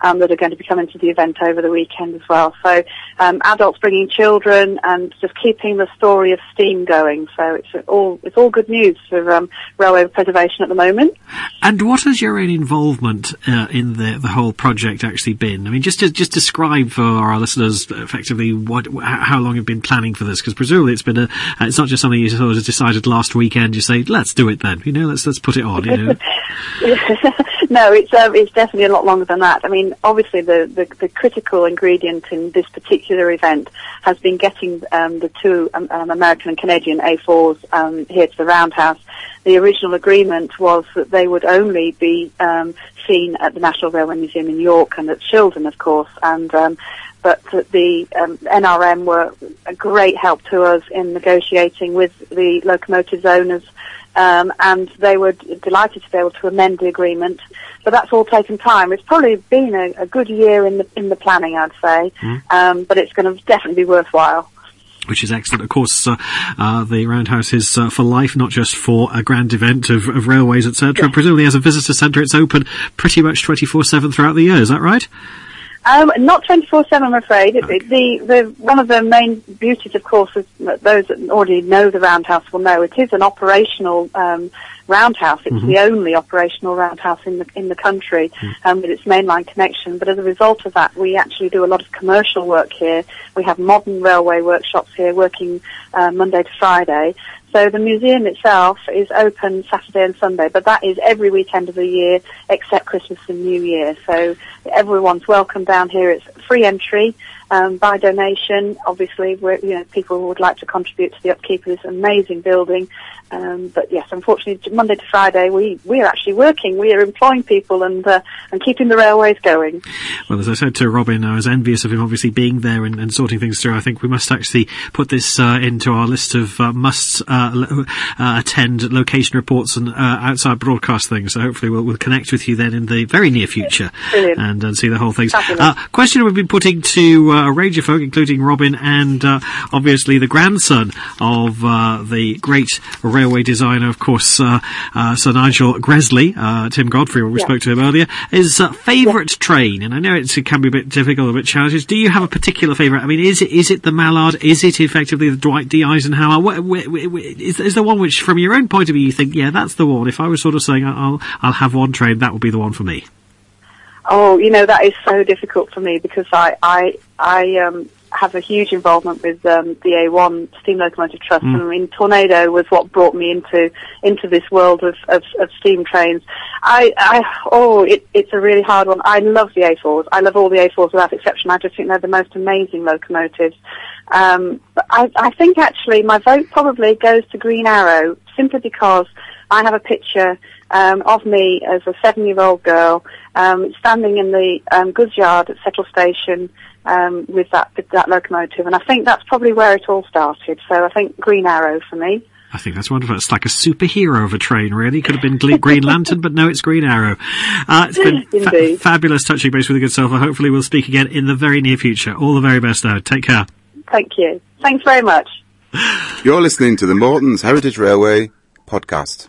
Um, 0.04 0.18
that 0.18 0.32
are 0.32 0.36
going 0.36 0.50
to 0.50 0.56
be 0.56 0.64
coming 0.64 0.88
to 0.88 0.98
the 0.98 1.10
event 1.10 1.36
over 1.40 1.62
the 1.62 1.70
weekend 1.70 2.16
as 2.16 2.28
well. 2.28 2.54
So 2.64 2.82
um, 3.20 3.40
adults 3.44 3.78
bringing 3.78 4.08
children 4.08 4.80
and 4.82 5.14
just 5.20 5.32
keeping 5.40 5.76
the 5.76 5.86
story 5.96 6.32
of 6.32 6.40
steam 6.52 6.84
going. 6.84 7.28
So 7.36 7.54
it's 7.54 7.68
all 7.86 8.18
it's 8.24 8.36
all 8.36 8.50
good 8.50 8.68
news 8.68 8.98
for 9.08 9.32
um, 9.32 9.48
railway 9.78 10.06
preservation 10.06 10.64
at 10.64 10.68
the 10.68 10.74
moment. 10.74 11.16
And 11.62 11.80
what 11.82 12.02
has 12.02 12.20
your 12.20 12.38
own 12.38 12.50
involvement 12.50 13.34
uh, 13.46 13.68
in 13.70 13.94
the 13.94 14.18
the 14.18 14.28
whole 14.28 14.52
project 14.52 15.04
actually 15.04 15.34
been? 15.34 15.66
I 15.66 15.70
mean, 15.70 15.82
just 15.82 16.00
just 16.00 16.32
describe 16.32 16.90
for 16.90 17.02
our 17.02 17.38
listeners 17.38 17.90
effectively 17.90 18.52
what 18.52 18.86
how 19.02 19.38
long 19.38 19.56
you've 19.56 19.66
been 19.66 19.82
planning 19.82 20.14
for 20.14 20.24
this, 20.24 20.40
because 20.40 20.54
presumably 20.54 20.92
it's 20.92 21.02
been 21.02 21.18
a 21.18 21.24
uh, 21.60 21.66
it's 21.66 21.78
not 21.78 21.88
just 21.88 22.00
something 22.00 22.20
you 22.20 22.28
sort 22.28 22.56
of 22.56 22.64
decided 22.64 23.06
last 23.06 23.34
weekend. 23.34 23.74
You 23.74 23.80
say, 23.80 24.02
let's 24.02 24.34
do 24.34 24.48
it 24.48 24.60
then. 24.60 24.82
You 24.84 24.92
know, 24.92 25.06
let's 25.06 25.26
let's 25.26 25.38
put 25.38 25.56
it 25.56 25.64
on. 25.64 25.84
You 25.84 25.96
know. 25.96 26.14
no, 27.70 27.92
it's 27.92 28.12
um, 28.14 28.34
it's 28.34 28.52
definitely 28.52 28.84
a 28.84 28.92
lot 28.92 29.04
longer 29.04 29.24
than 29.24 29.40
that. 29.40 29.60
I 29.64 29.68
mean, 29.68 29.91
obviously 30.04 30.40
the, 30.40 30.70
the, 30.72 30.86
the 30.96 31.08
critical 31.08 31.64
ingredient 31.64 32.24
in 32.30 32.50
this 32.50 32.68
particular 32.68 33.30
event 33.30 33.68
has 34.02 34.18
been 34.18 34.36
getting 34.36 34.82
um, 34.92 35.18
the 35.18 35.30
two 35.40 35.70
um, 35.74 35.88
um, 35.90 36.10
American 36.10 36.50
and 36.50 36.58
Canadian 36.58 36.98
A4s 36.98 37.64
um, 37.72 38.06
here 38.06 38.26
to 38.26 38.36
the 38.36 38.44
Roundhouse. 38.44 38.98
The 39.44 39.56
original 39.56 39.94
agreement 39.94 40.58
was 40.58 40.84
that 40.94 41.10
they 41.10 41.26
would 41.26 41.44
only 41.44 41.92
be 41.92 42.30
seen 43.06 43.36
at 43.36 43.54
the 43.54 43.60
National 43.60 43.90
Railway 43.90 44.16
Museum 44.16 44.48
in 44.48 44.60
York 44.60 44.98
and 44.98 45.10
at 45.10 45.20
Shildon, 45.20 45.66
of 45.66 45.78
course, 45.78 46.10
and 46.22 46.50
but 47.22 47.40
the 47.70 48.06
um, 48.16 48.36
NRM 48.38 49.04
were 49.04 49.32
a 49.66 49.74
great 49.74 50.16
help 50.16 50.42
to 50.44 50.62
us 50.62 50.82
in 50.90 51.12
negotiating 51.12 51.94
with 51.94 52.28
the 52.30 52.60
locomotives 52.64 53.24
owners 53.24 53.62
um, 54.16 54.52
and 54.58 54.88
they 54.98 55.16
were 55.16 55.32
d- 55.32 55.56
delighted 55.62 56.02
to 56.02 56.10
be 56.10 56.18
able 56.18 56.30
to 56.32 56.46
amend 56.48 56.78
the 56.78 56.86
agreement. 56.86 57.40
But 57.84 57.90
that's 57.90 58.12
all 58.12 58.24
taken 58.24 58.58
time. 58.58 58.92
It's 58.92 59.02
probably 59.02 59.36
been 59.36 59.74
a, 59.74 60.02
a 60.02 60.06
good 60.06 60.28
year 60.28 60.66
in 60.66 60.78
the 60.78 60.86
in 60.96 61.08
the 61.08 61.16
planning, 61.16 61.56
I'd 61.56 61.72
say, 61.82 62.12
um, 62.50 62.84
but 62.84 62.96
it's 62.98 63.12
going 63.12 63.36
to 63.36 63.44
definitely 63.44 63.82
be 63.82 63.88
worthwhile. 63.88 64.48
which 65.08 65.24
is 65.24 65.32
excellent. 65.32 65.64
Of 65.64 65.68
course, 65.68 66.06
uh, 66.06 66.14
uh, 66.58 66.84
the 66.84 67.06
Roundhouse 67.06 67.52
is 67.52 67.76
uh, 67.76 67.90
for 67.90 68.04
life, 68.04 68.36
not 68.36 68.50
just 68.50 68.76
for 68.76 69.08
a 69.12 69.22
grand 69.24 69.52
event 69.52 69.90
of, 69.90 70.06
of 70.08 70.28
railways, 70.28 70.64
etc. 70.64 71.10
Presumably, 71.10 71.44
as 71.44 71.56
a 71.56 71.58
visitor 71.58 71.92
centre, 71.92 72.22
it's 72.22 72.36
open 72.36 72.64
pretty 72.96 73.20
much 73.20 73.44
24-7 73.44 74.14
throughout 74.14 74.34
the 74.34 74.44
year. 74.44 74.56
Is 74.56 74.68
that 74.68 74.80
right? 74.80 75.08
Um, 75.84 76.12
not 76.18 76.44
24-7, 76.44 76.86
I'm 76.92 77.14
afraid. 77.14 77.56
It- 77.56 77.88
the, 77.88 78.18
the, 78.18 78.54
one 78.58 78.78
of 78.78 78.86
the 78.88 79.02
main 79.02 79.40
beauties, 79.40 79.94
of 79.94 80.04
course, 80.04 80.30
is 80.36 80.46
that 80.60 80.80
those 80.82 81.06
that 81.08 81.18
already 81.30 81.60
know 81.62 81.90
the 81.90 81.98
Roundhouse 82.00 82.50
will 82.52 82.60
know 82.60 82.82
it 82.82 82.96
is 82.96 83.12
an 83.12 83.22
operational 83.22 84.08
um, 84.14 84.50
roundhouse. 84.86 85.40
It's 85.44 85.56
the 85.66 85.78
only 85.78 86.14
operational 86.14 86.74
roundhouse 86.76 87.20
in 87.24 87.38
the 87.38 87.46
in 87.54 87.68
the 87.68 87.74
country 87.74 88.30
um, 88.64 88.80
with 88.82 88.90
its 88.90 89.02
mainline 89.02 89.46
connection. 89.46 89.98
But 89.98 90.08
as 90.08 90.18
a 90.18 90.22
result 90.22 90.66
of 90.66 90.74
that, 90.74 90.94
we 90.96 91.16
actually 91.16 91.48
do 91.50 91.64
a 91.64 91.66
lot 91.66 91.80
of 91.80 91.90
commercial 91.92 92.46
work 92.46 92.72
here. 92.72 93.04
We 93.36 93.44
have 93.44 93.58
modern 93.58 94.02
railway 94.02 94.40
workshops 94.42 94.92
here 94.94 95.14
working 95.14 95.60
uh, 95.94 96.10
Monday 96.10 96.42
to 96.42 96.50
Friday. 96.58 97.14
So 97.52 97.68
the 97.68 97.78
museum 97.78 98.26
itself 98.26 98.78
is 98.90 99.10
open 99.10 99.62
Saturday 99.64 100.04
and 100.04 100.16
Sunday, 100.16 100.48
but 100.48 100.64
that 100.64 100.82
is 100.82 100.98
every 101.02 101.30
weekend 101.30 101.68
of 101.68 101.74
the 101.74 101.86
year 101.86 102.20
except 102.48 102.86
Christmas 102.86 103.18
and 103.28 103.44
New 103.44 103.60
Year. 103.62 103.94
So 104.06 104.36
everyone's 104.70 105.28
welcome 105.28 105.64
down 105.64 105.90
here. 105.90 106.10
It's 106.10 106.24
free 106.46 106.64
entry 106.64 107.14
um, 107.52 107.76
by 107.76 107.98
donation. 107.98 108.76
Obviously, 108.86 109.32
you 109.62 109.74
know 109.74 109.84
people 109.92 110.26
would 110.28 110.40
like 110.40 110.56
to 110.56 110.66
contribute 110.66 111.12
to 111.14 111.22
the 111.22 111.30
upkeep 111.30 111.60
of 111.66 111.76
this 111.76 111.84
amazing 111.84 112.40
building. 112.40 112.88
Um, 113.30 113.68
but 113.68 113.90
yes, 113.90 114.08
unfortunately, 114.10 114.72
Monday 114.72 114.94
to 114.94 115.04
Friday 115.10 115.50
we 115.50 115.78
we 115.84 116.00
are 116.00 116.06
actually 116.06 116.32
working. 116.34 116.78
We 116.78 116.92
are 116.92 117.00
employing 117.00 117.42
people 117.42 117.82
and 117.82 118.06
uh, 118.06 118.22
and 118.50 118.62
keeping 118.62 118.88
the 118.88 118.96
railways 118.96 119.38
going. 119.40 119.82
Well, 120.28 120.38
as 120.38 120.48
I 120.48 120.54
said 120.54 120.74
to 120.76 120.88
Robin, 120.88 121.24
I 121.24 121.34
was 121.34 121.46
envious 121.46 121.84
of 121.84 121.92
him 121.92 122.02
obviously 122.02 122.30
being 122.30 122.60
there 122.60 122.84
and, 122.84 122.98
and 122.98 123.12
sorting 123.12 123.38
things 123.38 123.60
through. 123.60 123.76
I 123.76 123.80
think 123.80 124.02
we 124.02 124.08
must 124.08 124.30
actually 124.32 124.68
put 124.94 125.10
this 125.10 125.38
uh, 125.38 125.58
into 125.62 125.92
our 125.92 126.06
list 126.06 126.34
of 126.34 126.58
uh, 126.58 126.72
must 126.72 127.22
uh, 127.28 127.52
lo- 127.54 127.84
uh, 128.18 128.40
attend 128.40 128.92
location 128.92 129.36
reports 129.36 129.76
and 129.76 129.90
uh, 129.90 129.94
outside 129.96 130.58
broadcast 130.58 131.08
things. 131.08 131.34
So 131.34 131.40
hopefully 131.40 131.70
we'll, 131.70 131.82
we'll 131.82 131.96
connect 131.98 132.32
with 132.32 132.48
you 132.48 132.56
then 132.56 132.72
in 132.72 132.86
the 132.86 133.04
very 133.04 133.30
near 133.30 133.46
future 133.46 133.90
Brilliant. 134.10 134.38
and, 134.38 134.64
and 134.64 134.76
see 134.76 134.88
the 134.88 134.98
whole 134.98 135.12
thing. 135.12 135.30
Uh, 135.34 135.74
question 135.92 136.24
we've 136.24 136.34
been 136.34 136.48
putting 136.48 136.82
to 136.82 137.30
uh, 137.32 137.41
a 137.46 137.52
range 137.52 137.78
of 137.78 137.84
folk, 137.84 138.02
including 138.02 138.42
Robin 138.42 138.74
and 138.74 139.24
uh, 139.24 139.40
obviously 139.72 140.18
the 140.18 140.26
grandson 140.26 140.90
of 141.20 141.64
uh, 141.64 142.02
the 142.04 142.36
great 142.38 142.80
railway 143.02 143.42
designer, 143.42 143.88
of 143.88 143.98
course, 143.98 144.40
uh, 144.40 144.60
uh, 144.94 145.14
Sir 145.16 145.32
Nigel 145.32 145.78
Gresley, 145.78 146.34
uh, 146.36 146.68
Tim 146.70 146.88
Godfrey, 146.88 147.22
we 147.22 147.40
Yeah. 147.40 147.46
spoke 147.46 147.60
to 147.62 147.72
him 147.72 147.78
earlier, 147.80 148.06
is 148.30 148.60
uh, 148.60 148.72
favourite 148.72 149.28
train. 149.40 149.82
And 149.82 149.94
I 149.94 149.98
know 149.98 150.14
it's, 150.14 150.36
it 150.36 150.46
can 150.46 150.60
be 150.60 150.68
a 150.68 150.72
bit 150.72 150.88
difficult, 150.88 151.30
a 151.30 151.32
bit 151.32 151.46
challenging. 151.46 151.80
Do 151.80 151.96
you 151.96 152.08
have 152.10 152.22
a 152.22 152.28
particular 152.28 152.74
favourite? 152.74 153.02
I 153.02 153.06
mean, 153.06 153.20
is 153.20 153.42
it 153.42 153.50
is 153.50 153.70
it 153.70 153.82
the 153.82 153.92
Mallard? 153.92 154.42
Is 154.42 154.64
it 154.64 154.80
effectively 154.80 155.30
the 155.30 155.36
Dwight 155.36 155.68
D. 155.68 155.84
Eisenhower? 155.84 156.40
Wh- 156.42 156.56
wh- 156.58 156.84
wh- 156.86 157.12
wh- 157.12 157.40
is, 157.40 157.60
is 157.60 157.74
there 157.74 157.82
one 157.82 157.98
which, 157.98 158.20
from 158.22 158.38
your 158.38 158.54
own 158.54 158.68
point 158.68 158.88
of 158.88 158.94
view, 158.94 159.04
you 159.06 159.12
think, 159.12 159.34
yeah, 159.34 159.50
that's 159.50 159.74
the 159.74 159.86
one? 159.86 160.08
If 160.08 160.20
I 160.20 160.28
was 160.28 160.40
sort 160.42 160.54
of 160.54 160.62
saying 160.62 160.84
I'll 160.84 161.20
I'll 161.40 161.52
have 161.52 161.74
one 161.74 161.92
train, 161.92 162.18
that 162.18 162.32
would 162.32 162.42
be 162.42 162.50
the 162.50 162.58
one 162.58 162.72
for 162.72 162.84
me. 162.84 163.04
Oh, 164.14 164.36
you 164.36 164.50
know 164.50 164.66
that 164.66 164.84
is 164.84 164.92
so 165.06 165.24
difficult 165.24 165.72
for 165.72 165.80
me 165.80 165.98
because 165.98 166.26
I 166.34 166.54
I 166.62 166.98
I 167.18 167.56
um, 167.56 167.88
have 168.10 168.34
a 168.34 168.40
huge 168.40 168.74
involvement 168.74 169.22
with 169.22 169.44
um, 169.46 169.68
the 169.82 169.92
A1 169.92 170.48
Steam 170.60 170.76
Locomotive 170.76 171.20
Trust, 171.20 171.44
and 171.44 171.56
I 171.56 171.64
mean 171.64 171.88
Tornado 171.88 172.50
was 172.50 172.66
what 172.68 172.92
brought 172.92 173.14
me 173.14 173.30
into 173.30 173.70
into 174.02 174.28
this 174.28 174.42
world 174.50 174.82
of, 174.82 174.96
of, 175.08 175.22
of 175.40 175.48
steam 175.58 175.86
trains. 175.86 176.20
I, 176.62 176.92
I 176.98 177.22
oh, 177.50 177.84
it, 177.84 178.06
it's 178.12 178.34
a 178.34 178.38
really 178.38 178.60
hard 178.60 178.86
one. 178.86 179.00
I 179.02 179.20
love 179.20 179.50
the 179.54 179.62
A4s. 179.62 180.08
I 180.12 180.20
love 180.20 180.36
all 180.36 180.50
the 180.50 180.58
A4s 180.58 180.92
without 180.92 181.14
exception. 181.14 181.50
I 181.50 181.56
just 181.56 181.74
think 181.74 181.88
they're 181.88 181.98
the 181.98 182.06
most 182.06 182.36
amazing 182.36 182.84
locomotives. 182.84 183.56
Um, 184.10 184.60
but 184.74 184.84
I, 184.90 185.10
I 185.16 185.30
think 185.30 185.56
actually 185.56 186.02
my 186.02 186.18
vote 186.18 186.50
probably 186.50 186.96
goes 186.96 187.26
to 187.30 187.38
Green 187.38 187.66
Arrow 187.66 188.18
simply 188.36 188.60
because 188.60 189.06
I 189.50 189.62
have 189.62 189.72
a 189.72 189.80
picture 189.80 190.38
um, 190.72 191.02
of 191.02 191.24
me 191.24 191.60
as 191.66 191.82
a 191.86 191.94
seven-year-old 192.02 192.62
girl 192.62 193.04
um, 193.34 193.72
standing 193.78 194.18
in 194.18 194.32
the 194.32 194.60
um, 194.72 194.92
goods 194.92 195.16
yard 195.16 195.50
at 195.50 195.56
Settle 195.62 195.84
Station 195.84 196.50
um, 196.84 197.26
with 197.28 197.48
that 197.50 197.70
with 197.76 197.88
that 197.90 198.08
locomotive, 198.08 198.66
and 198.66 198.74
I 198.74 198.80
think 198.80 199.04
that's 199.04 199.22
probably 199.24 199.52
where 199.52 199.74
it 199.74 199.88
all 199.88 200.04
started. 200.04 200.58
So 200.68 200.84
I 200.84 200.88
think 200.88 201.18
Green 201.20 201.46
Arrow 201.46 201.80
for 201.88 201.96
me. 201.96 202.26
I 202.54 202.58
think 202.58 202.76
that's 202.76 202.90
wonderful. 202.90 203.16
It's 203.16 203.32
like 203.32 203.46
a 203.46 203.48
superhero 203.48 204.24
of 204.24 204.34
a 204.34 204.38
train, 204.38 204.74
really. 204.74 205.00
Could 205.00 205.14
have 205.14 205.22
been 205.22 205.38
Green 205.38 205.82
Lantern, 205.82 206.20
but 206.20 206.32
no, 206.32 206.48
it's 206.48 206.60
Green 206.60 206.84
Arrow. 206.84 207.16
Uh, 207.66 207.86
it's 207.88 207.98
been 207.98 208.26
fa- 208.76 208.76
fabulous 208.76 209.24
touching 209.24 209.50
base 209.50 209.68
with 209.68 209.78
a 209.78 209.80
good 209.80 209.92
self. 209.92 210.12
I 210.12 210.18
hopefully, 210.18 210.50
we'll 210.50 210.62
speak 210.62 210.86
again 210.86 211.06
in 211.06 211.26
the 211.26 211.34
very 211.34 211.62
near 211.62 211.78
future. 211.78 212.14
All 212.14 212.34
the 212.34 212.42
very 212.42 212.60
best, 212.60 212.82
though. 212.82 212.98
Take 212.98 213.24
care. 213.24 213.46
Thank 213.90 214.18
you. 214.18 214.38
Thanks 214.60 214.84
very 214.84 215.00
much. 215.00 215.28
You're 216.24 216.42
listening 216.42 216.76
to 216.76 216.86
the 216.86 216.94
Morton's 216.94 217.40
Heritage 217.40 217.78
Railway 217.78 218.30
podcast. 218.66 219.28